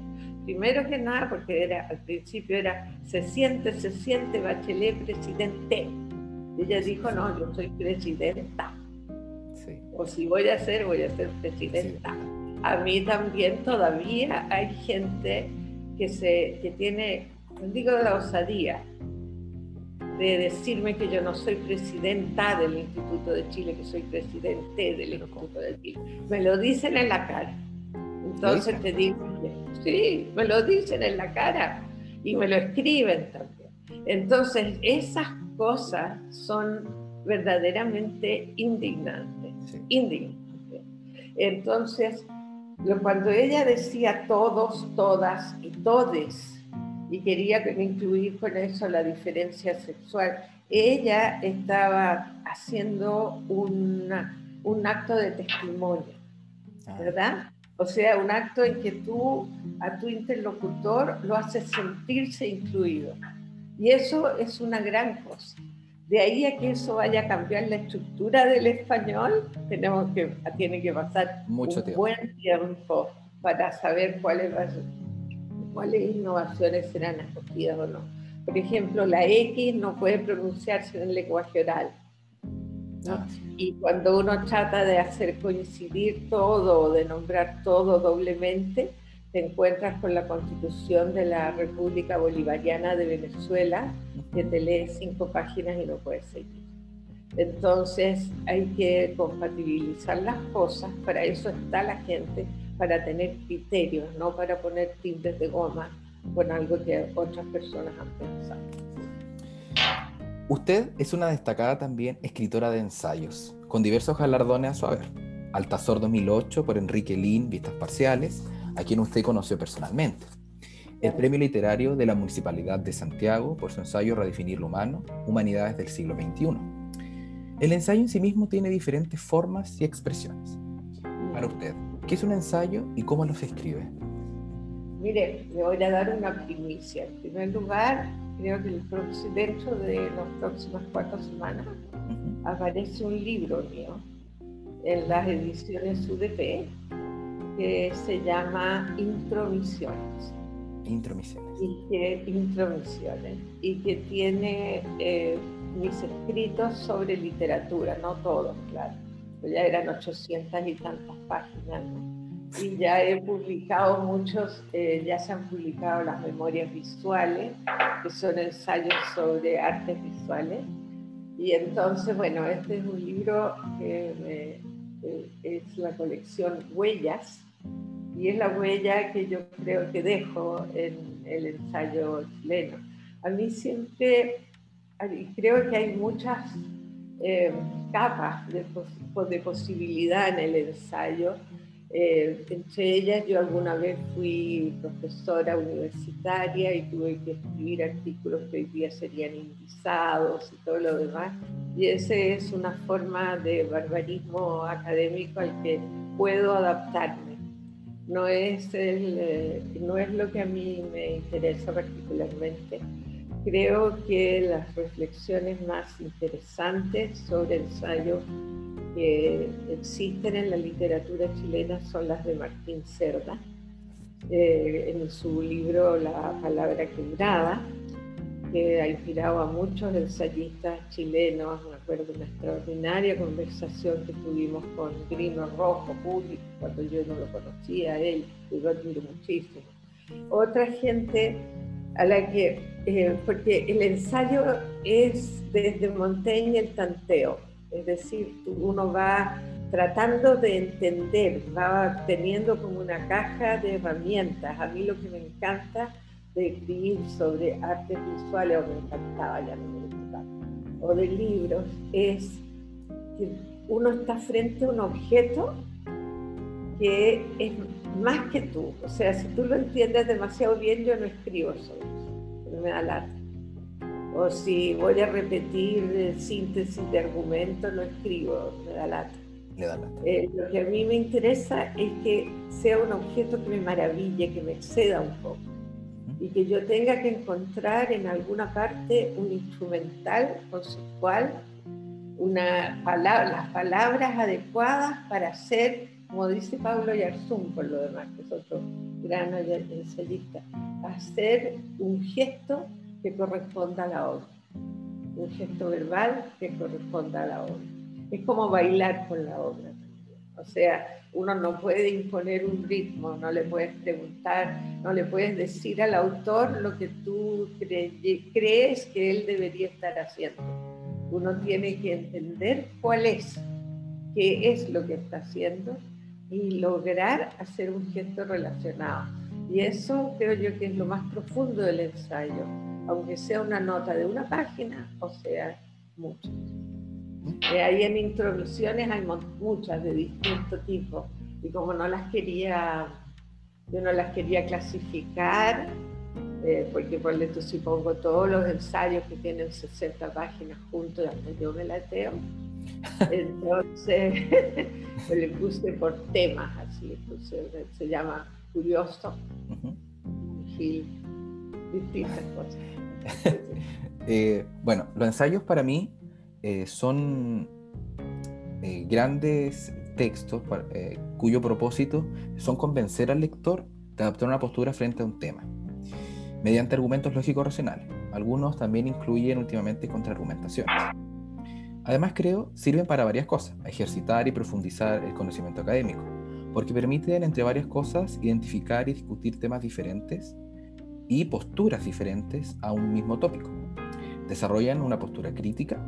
Primero 0.48 0.88
que 0.88 0.96
nada, 0.96 1.28
porque 1.28 1.64
era, 1.64 1.86
al 1.88 1.98
principio 1.98 2.56
era, 2.56 2.90
se 3.04 3.22
siente, 3.22 3.70
se 3.74 3.90
siente 3.90 4.40
Bachelet 4.40 4.96
presidente. 5.04 5.86
ella 6.58 6.80
dijo, 6.80 7.10
no, 7.10 7.38
yo 7.38 7.52
soy 7.52 7.68
presidenta. 7.68 8.72
O 9.94 10.06
si 10.06 10.26
voy 10.26 10.48
a 10.48 10.58
ser, 10.58 10.86
voy 10.86 11.02
a 11.02 11.10
ser 11.10 11.28
presidenta. 11.42 12.16
A 12.62 12.78
mí 12.78 13.02
también 13.02 13.58
todavía 13.58 14.46
hay 14.48 14.74
gente 14.86 15.50
que, 15.98 16.08
se, 16.08 16.58
que 16.62 16.72
tiene, 16.78 17.26
digo 17.74 17.90
la 17.90 18.14
osadía, 18.14 18.82
de 20.18 20.38
decirme 20.38 20.96
que 20.96 21.10
yo 21.10 21.20
no 21.20 21.34
soy 21.34 21.56
presidenta 21.56 22.58
del 22.58 22.78
Instituto 22.78 23.32
de 23.32 23.46
Chile, 23.50 23.74
que 23.74 23.84
soy 23.84 24.00
presidente 24.00 24.96
del 24.96 25.12
Instituto 25.12 25.60
de 25.60 25.78
Chile. 25.82 26.00
Me 26.30 26.42
lo 26.42 26.56
dicen 26.56 26.96
en 26.96 27.10
la 27.10 27.26
cara. 27.26 27.54
Entonces 28.34 28.80
te 28.80 28.92
digo, 28.92 29.37
sí, 29.82 30.30
me 30.34 30.44
lo 30.44 30.62
dicen 30.62 31.02
en 31.02 31.16
la 31.16 31.32
cara 31.32 31.82
y 32.24 32.36
me 32.36 32.48
lo 32.48 32.56
escriben 32.56 33.30
también. 33.32 34.04
Entonces 34.06 34.78
esas 34.82 35.28
cosas 35.56 36.18
son 36.34 36.88
verdaderamente 37.24 38.52
indignantes, 38.56 39.52
indignantes. 39.88 40.82
Entonces, 41.36 42.26
cuando 43.02 43.30
ella 43.30 43.64
decía 43.64 44.24
todos, 44.26 44.86
todas 44.96 45.54
y 45.62 45.70
todes, 45.70 46.54
y 47.10 47.20
quería 47.20 47.66
incluir 47.70 48.38
con 48.38 48.56
eso 48.56 48.88
la 48.88 49.02
diferencia 49.02 49.78
sexual, 49.80 50.44
ella 50.70 51.40
estaba 51.42 52.34
haciendo 52.44 53.42
un 53.48 54.12
acto 54.86 55.16
de 55.16 55.30
testimonio, 55.32 56.14
ah. 56.86 56.96
¿verdad? 56.98 57.52
O 57.80 57.86
sea, 57.86 58.18
un 58.18 58.30
acto 58.30 58.64
en 58.64 58.80
que 58.82 58.90
tú 58.90 59.48
a 59.80 59.98
tu 59.98 60.08
interlocutor 60.08 61.24
lo 61.24 61.36
haces 61.36 61.70
sentirse 61.70 62.46
incluido. 62.46 63.14
Y 63.78 63.90
eso 63.90 64.36
es 64.36 64.60
una 64.60 64.80
gran 64.80 65.22
cosa. 65.22 65.56
De 66.08 66.18
ahí 66.18 66.44
a 66.44 66.58
que 66.58 66.72
eso 66.72 66.96
vaya 66.96 67.20
a 67.20 67.28
cambiar 67.28 67.68
la 67.68 67.76
estructura 67.76 68.46
del 68.46 68.66
español, 68.66 69.48
tenemos 69.68 70.10
que, 70.12 70.34
tiene 70.56 70.82
que 70.82 70.92
pasar 70.92 71.44
Mucho 71.46 71.84
un 71.84 71.94
buen 71.94 72.36
tiempo 72.38 73.10
para 73.42 73.70
saber 73.70 74.18
cuáles, 74.20 74.52
cuáles 75.72 76.16
innovaciones 76.16 76.90
serán 76.90 77.20
acogidas 77.20 77.78
o 77.78 77.86
no. 77.86 78.00
Por 78.44 78.58
ejemplo, 78.58 79.06
la 79.06 79.24
X 79.24 79.74
no 79.76 79.94
puede 79.96 80.18
pronunciarse 80.18 80.96
en 80.96 81.10
el 81.10 81.14
lenguaje 81.14 81.62
oral. 81.62 81.92
Ah. 83.08 83.26
Y 83.56 83.72
cuando 83.74 84.18
uno 84.18 84.44
trata 84.44 84.84
de 84.84 84.98
hacer 84.98 85.38
coincidir 85.40 86.28
todo 86.30 86.80
o 86.80 86.92
de 86.92 87.04
nombrar 87.04 87.62
todo 87.64 87.98
doblemente, 87.98 88.92
te 89.32 89.46
encuentras 89.46 90.00
con 90.00 90.14
la 90.14 90.26
constitución 90.26 91.12
de 91.14 91.26
la 91.26 91.50
República 91.50 92.16
Bolivariana 92.16 92.96
de 92.96 93.06
Venezuela, 93.06 93.92
que 94.34 94.44
te 94.44 94.60
lee 94.60 94.88
cinco 94.88 95.26
páginas 95.26 95.78
y 95.82 95.86
no 95.86 95.96
puedes 95.96 96.24
seguir. 96.26 96.62
Entonces 97.36 98.30
hay 98.46 98.64
que 98.76 99.14
compatibilizar 99.16 100.22
las 100.22 100.38
cosas, 100.52 100.90
para 101.04 101.24
eso 101.24 101.50
está 101.50 101.82
la 101.82 101.96
gente, 102.02 102.46
para 102.78 103.04
tener 103.04 103.36
criterios, 103.46 104.06
no 104.18 104.34
para 104.34 104.60
poner 104.60 104.94
tintes 105.02 105.38
de 105.38 105.48
goma 105.48 105.90
con 106.34 106.50
algo 106.50 106.82
que 106.84 107.10
otras 107.14 107.46
personas 107.46 107.92
han 108.00 108.08
pensado. 108.18 108.87
Usted 110.50 110.92
es 110.96 111.12
una 111.12 111.26
destacada 111.26 111.76
también 111.76 112.18
escritora 112.22 112.70
de 112.70 112.78
ensayos, 112.78 113.54
con 113.68 113.82
diversos 113.82 114.16
galardones 114.16 114.70
a 114.70 114.74
su 114.74 114.86
haber. 114.86 115.10
Altazor 115.52 116.00
2008 116.00 116.64
por 116.64 116.78
Enrique 116.78 117.18
Lin, 117.18 117.50
Vistas 117.50 117.74
Parciales, 117.74 118.42
a 118.74 118.82
quien 118.82 119.00
usted 119.00 119.20
conoció 119.22 119.58
personalmente. 119.58 120.24
El 121.02 121.12
Premio 121.12 121.38
Literario 121.38 121.96
de 121.96 122.06
la 122.06 122.14
Municipalidad 122.14 122.78
de 122.78 122.94
Santiago 122.94 123.58
por 123.58 123.72
su 123.72 123.80
ensayo 123.80 124.14
Redefinir 124.14 124.58
lo 124.58 124.68
Humano, 124.68 125.04
Humanidades 125.26 125.76
del 125.76 125.88
siglo 125.88 126.14
XXI. 126.14 126.56
El 127.60 127.72
ensayo 127.72 128.00
en 128.00 128.08
sí 128.08 128.18
mismo 128.18 128.48
tiene 128.48 128.70
diferentes 128.70 129.20
formas 129.20 129.78
y 129.78 129.84
expresiones. 129.84 130.58
Para 131.34 131.46
usted, 131.46 131.74
¿qué 132.06 132.14
es 132.14 132.22
un 132.22 132.32
ensayo 132.32 132.86
y 132.96 133.02
cómo 133.02 133.26
lo 133.26 133.34
se 133.34 133.44
escribe? 133.44 133.86
Mire, 134.98 135.46
le 135.52 135.62
voy 135.62 135.82
a 135.82 135.90
dar 135.90 136.16
una 136.16 136.46
primicia. 136.46 137.04
En 137.04 137.20
primer 137.20 137.48
lugar, 137.50 138.08
creo 138.38 138.62
que 138.62 138.70
dentro 139.34 139.76
de 139.76 140.10
las 140.10 140.26
próximas 140.40 140.82
cuatro 140.92 141.18
semanas 141.22 141.66
aparece 142.44 143.04
un 143.04 143.22
libro 143.22 143.62
mío 143.70 143.96
en 144.84 145.08
las 145.08 145.26
ediciones 145.28 146.08
UDP 146.08 146.66
que 147.58 147.92
se 148.06 148.22
llama 148.22 148.94
Intromisiones. 148.96 150.32
Intromisiones. 150.84 151.60
Y 151.60 151.88
que, 151.90 152.24
intromisiones. 152.26 153.38
Y 153.60 153.74
que 153.80 153.96
tiene 154.08 154.82
eh, 155.00 155.36
mis 155.76 156.02
escritos 156.02 156.78
sobre 156.78 157.16
literatura, 157.16 157.98
no 158.00 158.14
todos, 158.16 158.56
claro. 158.70 158.94
Ya 159.42 159.66
eran 159.66 159.88
800 159.88 160.66
y 160.66 160.74
tantas 160.74 161.16
páginas, 161.28 161.82
Y 162.60 162.76
ya 162.76 163.02
he 163.02 163.20
publicado 163.20 164.04
muchos, 164.04 164.64
eh, 164.72 165.02
ya 165.04 165.18
se 165.18 165.32
han 165.32 165.48
publicado 165.48 166.04
las 166.04 166.20
memorias 166.20 166.72
visuales, 166.72 167.52
que 168.02 168.10
son 168.10 168.38
ensayos 168.38 168.94
sobre 169.14 169.58
artes 169.58 170.02
visuales. 170.02 170.60
Y 171.38 171.52
entonces, 171.52 172.16
bueno, 172.16 172.46
este 172.46 172.78
es 172.78 172.84
un 172.84 173.04
libro 173.04 173.54
que 173.78 174.14
eh, 174.24 174.60
es 175.42 175.78
la 175.78 175.96
colección 175.96 176.64
Huellas, 176.72 177.44
y 178.18 178.28
es 178.28 178.36
la 178.36 178.48
huella 178.48 179.12
que 179.12 179.28
yo 179.28 179.38
creo 179.62 179.92
que 179.92 180.02
dejo 180.02 180.66
en 180.74 181.22
el 181.24 181.46
ensayo 181.46 182.24
chileno. 182.40 182.78
A 183.22 183.30
mí 183.30 183.48
siempre, 183.48 184.40
creo 185.36 185.70
que 185.70 185.76
hay 185.76 185.94
muchas 185.94 186.52
eh, 187.20 187.52
capas 187.92 188.48
de, 188.48 188.64
de, 189.28 189.38
posibilidad 189.40 190.28
en 190.30 190.38
el 190.40 190.68
ensayo. 190.68 191.36
Eh, 191.90 192.44
entre 192.50 192.96
ellas, 192.96 193.26
yo 193.26 193.38
alguna 193.38 193.74
vez 193.74 193.98
fui 194.14 194.74
profesora 194.82 195.56
universitaria 195.56 196.74
y 196.74 196.82
tuve 196.90 197.18
que 197.24 197.32
escribir 197.32 197.84
artículos 197.84 198.42
que 198.50 198.58
hoy 198.58 198.64
día 198.64 198.90
serían 198.90 199.34
indizados 199.34 200.52
y 200.52 200.64
todo 200.64 200.78
lo 200.78 200.98
demás. 200.98 201.32
Y 201.76 201.86
esa 201.86 202.14
es 202.14 202.52
una 202.52 202.72
forma 202.86 203.36
de 203.38 203.64
barbarismo 203.64 204.64
académico 204.64 205.40
al 205.40 205.62
que 205.62 205.80
puedo 206.16 206.54
adaptarme 206.54 207.28
no 208.08 208.26
es, 208.26 208.70
eh, 208.72 209.62
no 209.80 209.98
es 209.98 210.10
lo 210.10 210.32
que 210.32 210.40
a 210.40 210.46
mí 210.46 210.82
me 210.92 211.16
interesa 211.16 211.72
particularmente. 211.72 212.80
Creo 213.50 214.04
que 214.04 214.42
las 214.42 214.74
reflexiones 214.74 215.66
más 215.66 215.98
interesantes 216.02 217.18
sobre 217.20 217.56
ensayo 217.56 218.20
que 218.94 219.48
existen 219.70 220.36
en 220.36 220.50
la 220.50 220.56
literatura 220.58 221.32
chilena 221.34 221.80
son 221.80 222.08
las 222.08 222.26
de 222.26 222.34
Martín 222.34 222.84
Cerda, 222.84 223.38
eh, 224.28 224.92
en 224.94 225.08
su 225.08 225.40
libro 225.40 225.96
La 225.96 226.38
palabra 226.42 226.84
quebrada, 226.90 227.62
que 228.52 228.82
ha 228.82 228.88
inspirado 228.88 229.38
a 229.38 229.46
muchos 229.46 229.94
ensayistas 229.94 230.78
chilenos. 230.90 231.64
Me 231.70 231.76
acuerdo 231.76 232.12
una 232.14 232.26
extraordinaria 232.26 233.16
conversación 233.16 234.04
que 234.04 234.12
tuvimos 234.12 234.62
con 234.76 234.92
Grino 235.08 235.46
Rojo, 235.56 235.94
público, 236.02 236.42
cuando 236.60 236.82
yo 236.82 237.00
no 237.06 237.14
lo 237.14 237.26
conocía 237.32 237.98
él, 237.98 238.26
y 238.50 238.60
lo 238.60 238.68
admiro 238.68 239.00
muchísimo. 239.00 239.62
Otra 240.28 240.66
gente 240.66 241.38
a 241.98 242.04
la 242.04 242.30
que, 242.30 242.60
eh, 242.86 243.16
porque 243.26 243.66
el 243.68 243.82
ensayo 243.82 244.44
es 244.84 245.42
desde 245.52 245.90
Montaigne 245.90 246.60
el 246.60 246.74
tanteo, 246.74 247.38
es 247.70 247.84
decir, 247.84 248.32
uno 248.46 248.92
va 248.92 249.42
tratando 249.70 250.36
de 250.36 250.56
entender, 250.56 251.42
va 251.56 252.04
teniendo 252.06 252.60
como 252.60 252.80
una 252.80 253.06
caja 253.08 253.58
de 253.58 253.74
herramientas. 253.74 254.58
A 254.58 254.68
mí 254.68 254.84
lo 254.84 254.98
que 254.98 255.08
me 255.10 255.18
encanta 255.18 255.94
de 256.34 256.48
escribir 256.48 256.98
sobre 257.18 257.54
artes 257.62 257.98
visuales, 258.14 258.58
o 258.58 258.66
me 258.66 258.78
encantaba, 258.78 259.40
ya 259.40 259.56
no 259.56 259.68
me 259.68 259.86
gusta, 259.86 260.22
o 260.80 260.94
de 260.94 261.06
libros, 261.06 261.64
es 261.92 262.38
que 263.18 263.28
uno 263.68 263.90
está 263.90 264.16
frente 264.16 264.64
a 264.64 264.70
un 264.70 264.80
objeto 264.80 265.54
que 266.78 267.26
es 267.38 267.52
más 268.00 268.30
que 268.30 268.42
tú. 268.42 268.74
O 268.84 268.88
sea, 268.88 269.14
si 269.14 269.26
tú 269.28 269.44
lo 269.44 269.56
entiendes 269.56 270.06
demasiado 270.06 270.56
bien, 270.56 270.84
yo 270.84 270.96
no 270.96 271.06
escribo 271.06 271.54
sobre 271.54 271.80
eso, 271.80 272.50
no 272.52 272.60
me 272.62 272.70
da 272.70 272.82
lata. 272.82 273.08
O 274.14 274.30
si 274.30 274.74
voy 274.74 275.00
a 275.00 275.06
repetir 275.06 276.14
síntesis 276.18 276.90
de 276.90 276.98
argumentos, 276.98 277.72
no 277.72 277.82
escribo, 277.82 278.52
me 278.66 278.72
da 278.72 278.86
lata. 278.86 279.14
da 279.56 279.76
lata. 279.76 279.88
Eh, 280.04 280.28
lo 280.34 280.50
que 280.50 280.60
a 280.60 280.64
mí 280.64 280.84
me 280.84 280.94
interesa 280.94 281.64
es 281.76 281.92
que 282.02 282.30
sea 282.50 282.78
un 282.78 282.92
objeto 282.92 283.42
que 283.42 283.50
me 283.50 283.60
maraville, 283.60 284.32
que 284.32 284.42
me 284.42 284.52
exceda 284.52 285.00
un 285.00 285.14
poco 285.22 285.38
y 286.20 286.28
que 286.28 286.46
yo 286.46 286.64
tenga 286.66 287.00
que 287.00 287.10
encontrar 287.10 287.92
en 287.92 288.06
alguna 288.06 288.52
parte 288.52 289.12
un 289.16 289.32
instrumental 289.32 290.40
conceptual, 290.50 291.42
una 292.16 292.80
palabra, 292.84 293.30
las 293.30 293.48
palabras 293.50 294.18
adecuadas 294.18 294.98
para 295.08 295.28
hacer, 295.28 295.90
como 296.08 296.26
dice 296.28 296.56
Pablo 296.56 296.94
Yarzún 296.94 297.52
por 297.54 297.66
lo 297.66 297.82
demás, 297.82 298.08
que 298.16 298.22
es 298.22 298.32
otro 298.32 298.60
gran 299.02 299.34
ensayista, 299.34 300.42
hacer 300.84 301.56
un 301.78 302.02
gesto 302.02 302.66
que 303.02 303.14
corresponda 303.14 303.84
a 303.84 303.88
la 303.88 304.10
obra, 304.10 304.26
un 305.16 305.30
gesto 305.30 305.70
verbal 305.70 306.32
que 306.40 306.48
corresponda 306.56 307.22
a 307.22 307.26
la 307.26 307.42
obra. 307.44 307.62
Es 308.10 308.24
como 308.24 308.48
bailar 308.48 309.06
con 309.08 309.24
la 309.26 309.38
obra. 309.38 309.70
O 310.36 310.44
sea, 310.44 310.86
uno 311.12 311.34
no 311.34 311.60
puede 311.60 311.90
imponer 311.90 312.44
un 312.46 312.66
ritmo, 312.66 313.16
no 313.16 313.30
le 313.30 313.42
puedes 313.42 313.74
preguntar, 313.76 314.60
no 314.82 314.92
le 314.92 315.04
puedes 315.04 315.36
decir 315.36 315.82
al 315.82 315.94
autor 315.94 316.62
lo 316.62 316.78
que 316.78 316.88
tú 317.04 317.48
crees 317.60 318.86
que 318.86 319.10
él 319.10 319.26
debería 319.26 319.68
estar 319.68 319.98
haciendo. 319.98 320.42
Uno 321.10 321.38
tiene 321.40 321.80
que 321.80 321.92
entender 321.92 322.68
cuál 322.80 323.04
es, 323.04 323.38
qué 324.14 324.52
es 324.52 324.70
lo 324.70 324.86
que 324.86 324.94
está 324.94 325.18
haciendo 325.18 325.76
y 326.30 326.60
lograr 326.60 327.30
hacer 327.38 327.70
un 327.70 327.90
gesto 327.92 328.24
relacionado. 328.24 329.06
Y 329.50 329.60
eso 329.60 330.14
creo 330.18 330.34
yo 330.34 330.58
que 330.58 330.66
es 330.66 330.76
lo 330.76 330.84
más 330.84 331.02
profundo 331.12 331.62
del 331.62 331.80
ensayo, 331.80 332.44
aunque 332.86 333.16
sea 333.16 333.40
una 333.40 333.60
nota 333.60 333.94
de 333.94 334.04
una 334.04 334.28
página 334.28 334.90
o 335.00 335.08
sea 335.08 335.58
muchas. 335.96 336.32
Eh, 337.52 337.62
ahí 337.62 337.82
en 337.82 337.96
introducciones 337.96 338.90
hay 338.90 339.06
muchas 339.38 339.82
de 339.82 339.94
distinto 339.94 340.58
tipo 340.60 341.06
y 341.42 341.50
como 341.50 341.72
no 341.72 341.86
las 341.88 342.10
quería, 342.10 342.88
yo 343.70 343.80
no 343.80 343.92
las 343.92 344.12
quería 344.12 344.44
clasificar, 344.46 345.68
eh, 346.44 346.68
porque 346.72 346.98
por 346.98 347.14
tú 347.28 347.42
si 347.42 347.58
pongo 347.58 347.94
todos 347.94 348.28
los 348.30 348.46
ensayos 348.46 349.04
que 349.04 349.16
tienen 349.16 349.52
60 349.52 350.12
páginas 350.12 350.58
juntos, 350.70 351.06
hasta 351.06 351.30
yo 351.40 351.52
me 351.52 351.64
lateo. 351.64 352.12
Entonces 353.10 354.14
le 355.10 355.28
puse 355.38 355.72
por 355.74 355.94
temas, 356.12 356.56
así, 356.58 356.94
entonces 356.94 357.66
se 357.76 357.88
llama 357.88 358.28
Curioso, 358.52 359.14
distintas 361.72 362.22
cosas. 362.36 362.58
Eh, 364.10 364.46
bueno, 364.62 364.86
los 364.94 365.06
ensayos 365.06 365.42
para 365.42 365.62
mí 365.62 365.92
eh, 366.40 366.64
son 366.66 367.46
grandes 368.88 369.70
textos 369.98 370.40
cuyo 371.18 371.42
propósito 371.42 372.06
son 372.38 372.56
convencer 372.56 373.10
al 373.10 373.20
lector 373.20 373.66
de 373.96 374.04
adoptar 374.04 374.28
una 374.28 374.38
postura 374.38 374.72
frente 374.72 375.02
a 375.02 375.04
un 375.04 375.18
tema 375.18 375.44
mediante 376.42 376.74
argumentos 376.74 377.14
lógicos 377.14 377.44
racionales. 377.44 377.86
Algunos 378.12 378.56
también 378.56 378.88
incluyen 378.88 379.38
últimamente 379.38 379.88
contraargumentaciones. 379.88 380.72
Además, 381.88 382.12
creo, 382.14 382.50
sirven 382.52 382.84
para 382.84 383.06
varias 383.06 383.24
cosas, 383.24 383.56
ejercitar 383.64 384.28
y 384.28 384.32
profundizar 384.32 385.02
el 385.02 385.14
conocimiento 385.14 385.62
académico, 385.62 386.02
porque 386.52 386.74
permiten, 386.74 387.22
entre 387.22 387.42
varias 387.42 387.66
cosas, 387.66 388.18
identificar 388.20 388.86
y 388.90 388.92
discutir 388.92 389.40
temas 389.40 389.62
diferentes 389.62 390.36
y 391.08 391.24
posturas 391.24 391.86
diferentes 391.86 392.58
a 392.60 392.72
un 392.72 392.92
mismo 392.92 393.18
tópico. 393.18 393.48
Desarrollan 394.28 394.82
una 394.82 394.98
postura 394.98 395.32
crítica 395.32 395.82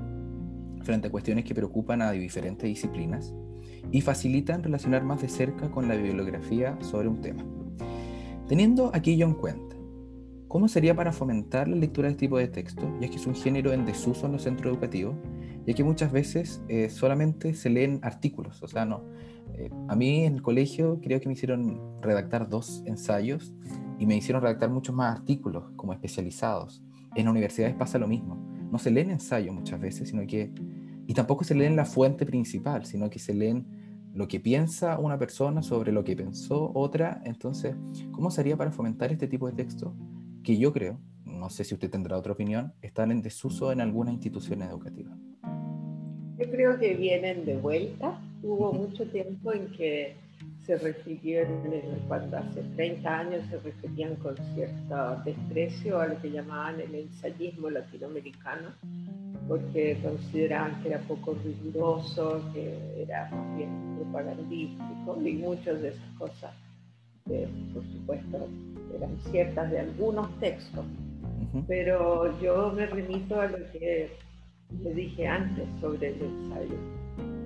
frente 0.85 1.09
a 1.09 1.11
cuestiones 1.11 1.45
que 1.45 1.55
preocupan 1.55 2.01
a 2.01 2.13
diferentes 2.13 2.67
disciplinas 2.67 3.35
y 3.91 4.01
facilitan 4.01 4.63
relacionar 4.63 5.05
más 5.05 5.21
de 5.21 5.29
cerca 5.29 5.71
con 5.71 5.87
la 5.87 5.97
bibliografía 5.97 6.79
sobre 6.81 7.09
un 7.09 7.21
tema. 7.21 7.45
Teniendo 8.49 8.91
aquello 8.95 9.27
en 9.27 9.35
cuenta, 9.35 9.77
¿Cómo 10.51 10.67
sería 10.67 10.97
para 10.97 11.13
fomentar 11.13 11.69
la 11.69 11.77
lectura 11.77 12.09
de 12.09 12.15
este 12.15 12.27
tipo 12.27 12.37
de 12.37 12.49
texto, 12.49 12.83
ya 13.01 13.09
que 13.09 13.15
es 13.15 13.27
un 13.29 13.37
género 13.37 13.73
en 13.73 13.87
desuso 13.87 14.27
en 14.27 14.33
los 14.33 14.43
centros 14.43 14.73
educativos, 14.73 15.15
ya 15.67 15.75
que 15.75 15.85
muchas 15.85 16.13
veces 16.13 16.63
eh, 16.69 16.89
solamente 16.91 17.55
se 17.55 17.71
leen 17.71 18.01
artículos, 18.03 18.63
o 18.63 18.69
sea, 18.69 18.85
no. 18.85 19.05
Eh, 19.55 19.71
a 19.89 19.97
mí 19.97 20.25
en 20.25 20.35
el 20.35 20.43
colegio 20.43 21.01
creo 21.03 21.21
que 21.21 21.27
me 21.27 21.35
hicieron 21.35 22.01
redactar 22.01 22.49
dos 22.49 22.83
ensayos 22.87 23.53
y 23.99 24.07
me 24.07 24.17
hicieron 24.17 24.43
redactar 24.43 24.71
muchos 24.71 24.95
más 24.95 25.19
artículos 25.19 25.71
como 25.77 25.93
especializados. 25.93 26.83
En 27.15 27.29
universidades 27.29 27.75
pasa 27.75 27.99
lo 27.99 28.07
mismo. 28.07 28.37
No 28.71 28.79
se 28.79 28.91
leen 28.91 29.11
ensayos 29.11 29.55
muchas 29.55 29.81
veces, 29.81 30.09
sino 30.09 30.27
que... 30.27 30.53
Y 31.07 31.15
tampoco 31.15 31.43
se 31.43 31.57
leen 31.57 31.75
la 31.75 31.85
fuente 31.85 32.25
principal, 32.25 32.87
sino 32.87 33.11
que 33.11 33.19
se 33.19 33.35
leen 33.35 33.67
lo 34.15 34.29
que 34.29 34.39
piensa 34.39 34.99
una 34.99 35.19
persona 35.19 35.61
sobre 35.63 35.91
lo 35.91 36.05
que 36.05 36.15
pensó 36.15 36.71
otra. 36.75 37.21
Entonces, 37.25 37.75
¿cómo 38.13 38.31
sería 38.31 38.57
para 38.57 38.71
fomentar 38.71 39.11
este 39.11 39.27
tipo 39.27 39.49
de 39.49 39.55
texto? 39.55 39.95
que 40.43 40.57
yo 40.57 40.73
creo, 40.73 40.99
no 41.41 41.49
sé 41.49 41.65
si 41.65 41.75
usted 41.75 41.91
tendrá 41.91 42.17
otra 42.19 42.33
opinión, 42.33 42.73
están 42.83 43.11
en 43.11 43.23
desuso 43.23 43.73
en 43.73 43.81
algunas 43.81 44.13
instituciones 44.15 44.69
educativas. 44.69 45.19
Yo 46.39 46.51
creo 46.51 46.79
que 46.79 46.95
vienen 46.95 47.45
de 47.45 47.57
vuelta. 47.57 48.21
Hubo 48.43 48.73
mucho 48.73 49.07
tiempo 49.07 49.53
en 49.53 49.73
que 49.73 50.15
se 50.65 50.77
refirieron, 50.77 51.63
cuando 52.07 52.37
hace 52.37 52.63
30 52.77 53.19
años 53.19 53.43
se 53.51 53.59
referían 53.59 54.17
con 54.17 54.37
cierto 54.55 55.17
desprecio 55.25 55.99
a 55.99 56.07
lo 56.09 56.21
que 56.21 56.31
llamaban 56.31 56.81
el 56.81 56.95
ensayismo 56.95 57.71
latinoamericano, 57.71 58.69
porque 59.49 59.99
consideraban 60.03 60.83
que 60.83 60.89
era 60.91 61.01
poco 61.01 61.35
riguroso, 61.43 62.43
que 62.53 63.03
era 63.03 63.31
más 63.31 63.57
bien 63.57 63.97
propagandístico 63.97 65.21
y 65.25 65.33
muchas 65.33 65.81
de 65.83 65.89
esas 65.89 66.11
cosas, 66.19 66.55
por 67.75 67.85
supuesto, 67.93 68.49
eran 68.95 69.19
ciertas 69.31 69.71
de 69.71 69.81
algunos 69.81 70.39
textos, 70.41 70.85
pero 71.67 72.39
yo 72.41 72.73
me 72.73 72.87
remito 72.87 73.41
a 73.41 73.47
lo 73.47 73.59
que 73.73 74.11
le 74.83 74.95
dije 74.95 75.27
antes 75.27 75.67
sobre 75.81 76.09
el 76.09 76.23
ensayo. 76.23 76.77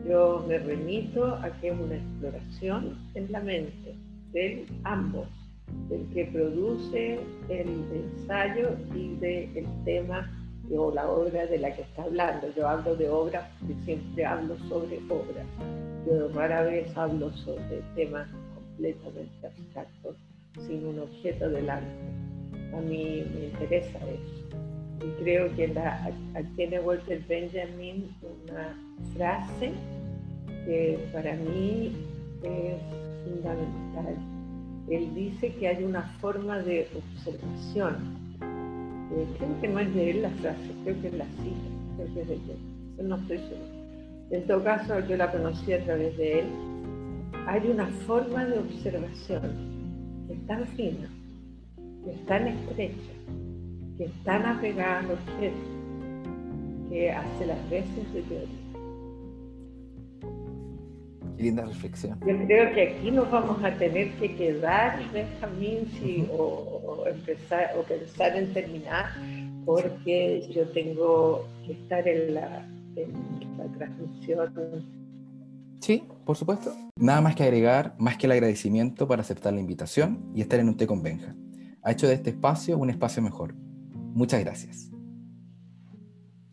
Yo 0.08 0.44
me 0.46 0.58
remito 0.58 1.26
a 1.26 1.50
que 1.60 1.68
es 1.68 1.78
una 1.78 1.96
exploración 1.96 2.98
en 3.14 3.32
la 3.32 3.40
mente 3.40 3.94
de 4.32 4.66
ambos, 4.84 5.28
del 5.88 6.06
que 6.12 6.26
produce 6.26 7.18
el 7.48 7.68
ensayo 7.92 8.76
y 8.94 9.16
del 9.16 9.66
tema 9.84 10.30
o 10.70 10.92
la 10.92 11.08
obra 11.10 11.46
de 11.46 11.58
la 11.58 11.74
que 11.74 11.82
está 11.82 12.02
hablando. 12.02 12.48
Yo 12.54 12.68
hablo 12.68 12.96
de 12.96 13.08
obra 13.08 13.50
porque 13.58 13.74
siempre 13.84 14.24
hablo 14.24 14.56
sobre 14.68 14.98
obra. 15.08 15.44
Yo 16.06 16.28
rara 16.34 16.62
vez 16.62 16.94
hablo 16.96 17.30
sobre 17.32 17.82
temas 17.94 18.28
completamente 18.54 19.46
abstractos 19.46 20.16
sin 20.58 20.86
un 20.86 20.98
objeto 21.00 21.48
delante. 21.48 22.33
A 22.76 22.80
mí 22.80 23.24
me 23.34 23.46
interesa 23.46 23.98
eso. 23.98 24.44
Y 25.00 25.22
creo 25.22 25.54
que 25.54 25.68
la, 25.68 26.10
tiene 26.56 26.80
Walter 26.80 27.22
Benjamin 27.28 28.08
una 28.48 28.76
frase 29.14 29.72
que 30.64 30.98
para 31.12 31.34
mí 31.36 31.92
es 32.42 32.80
fundamental. 33.24 34.16
Él 34.88 35.14
dice 35.14 35.54
que 35.54 35.68
hay 35.68 35.84
una 35.84 36.02
forma 36.20 36.58
de 36.58 36.88
observación. 36.96 37.96
Eh, 39.12 39.26
creo 39.38 39.60
que 39.60 39.68
no 39.68 39.80
es 39.80 39.94
de 39.94 40.10
él 40.10 40.22
la 40.22 40.30
frase, 40.30 40.70
creo 40.82 41.00
que 41.00 41.08
es 41.08 41.14
la 41.14 41.24
cita, 41.24 41.96
creo 41.96 42.14
que 42.14 42.20
es 42.20 42.28
de 42.28 42.34
él. 42.34 43.08
No 43.08 43.16
estoy 43.16 43.38
segura. 43.38 43.84
En 44.30 44.46
todo 44.46 44.64
caso, 44.64 45.00
yo 45.00 45.16
la 45.16 45.30
conocí 45.30 45.72
a 45.72 45.84
través 45.84 46.16
de 46.16 46.40
él. 46.40 46.46
Hay 47.46 47.68
una 47.68 47.86
forma 48.06 48.44
de 48.46 48.58
observación 48.58 49.42
que 50.26 50.34
es 50.34 50.46
tan 50.46 50.66
fina, 50.68 51.08
que 52.04 52.10
es 52.10 52.26
tan 52.26 52.46
estrecha, 52.46 53.12
que 53.96 54.04
es 54.04 54.24
tan 54.24 54.44
apegada 54.44 55.00
al 55.00 55.10
objeto, 55.12 55.56
que 56.90 57.10
hace 57.10 57.46
las 57.46 57.70
veces 57.70 58.12
de 58.12 58.22
teoría. 58.22 58.64
Linda 61.38 61.64
reflexión. 61.64 62.18
Yo 62.20 62.46
creo 62.46 62.74
que 62.74 62.88
aquí 62.90 63.10
nos 63.10 63.30
vamos 63.30 63.62
a 63.64 63.76
tener 63.76 64.12
que 64.14 64.36
quedar, 64.36 65.00
Benjamín, 65.12 65.88
si, 65.98 66.28
o, 66.32 67.04
empezar, 67.06 67.72
o 67.76 67.82
pensar 67.82 68.36
en 68.36 68.52
terminar, 68.52 69.06
porque 69.64 70.48
yo 70.54 70.68
tengo 70.68 71.44
que 71.66 71.72
estar 71.72 72.06
en 72.06 72.34
la, 72.34 72.66
en 72.96 73.58
la 73.58 73.64
transmisión 73.76 74.94
Sí, 75.80 76.02
por 76.24 76.36
supuesto. 76.36 76.72
Nada 76.98 77.20
más 77.20 77.34
que 77.34 77.42
agregar, 77.42 77.94
más 77.98 78.16
que 78.16 78.26
el 78.26 78.32
agradecimiento 78.32 79.06
para 79.06 79.22
aceptar 79.22 79.52
la 79.52 79.60
invitación 79.60 80.30
y 80.34 80.40
estar 80.40 80.60
en 80.60 80.68
un 80.68 80.76
té 80.76 80.86
con 80.86 81.02
Benja. 81.02 81.34
Ha 81.84 81.92
hecho 81.92 82.08
de 82.08 82.14
este 82.14 82.30
espacio 82.30 82.78
un 82.78 82.90
espacio 82.90 83.22
mejor. 83.22 83.54
Muchas 84.14 84.40
gracias. 84.40 84.90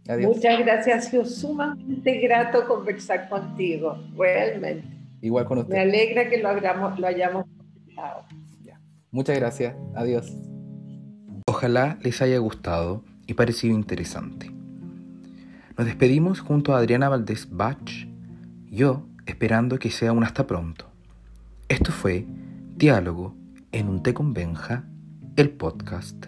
Adiós. 0.07 0.36
Muchas 0.36 0.59
gracias, 0.59 1.05
sido 1.05 1.25
sumamente 1.25 2.19
grato 2.19 2.67
conversar 2.67 3.29
contigo, 3.29 3.97
realmente. 4.17 4.88
Igual 5.21 5.45
con 5.45 5.59
usted. 5.59 5.73
Me 5.73 5.79
alegra 5.79 6.29
que 6.29 6.39
lo, 6.39 6.49
hayamos, 6.49 6.99
lo 6.99 7.07
hayamos 7.07 7.45
Muchas 9.11 9.38
gracias. 9.38 9.75
Adiós. 9.95 10.34
Ojalá 11.45 11.97
les 12.01 12.21
haya 12.21 12.38
gustado 12.38 13.03
y 13.27 13.34
parecido 13.34 13.75
interesante. 13.75 14.49
Nos 15.77 15.86
despedimos 15.86 16.39
junto 16.39 16.73
a 16.73 16.77
Adriana 16.77 17.09
Valdés 17.09 17.47
Bach, 17.49 17.89
yo 18.69 19.05
esperando 19.25 19.79
que 19.79 19.89
sea 19.89 20.13
un 20.13 20.23
hasta 20.23 20.47
pronto. 20.47 20.89
Esto 21.67 21.91
fue 21.91 22.25
Diálogo 22.75 23.36
en 23.71 23.89
un 23.89 24.01
té 24.01 24.13
con 24.13 24.34
Benja, 24.34 24.86
el 25.36 25.49
podcast. 25.49 26.25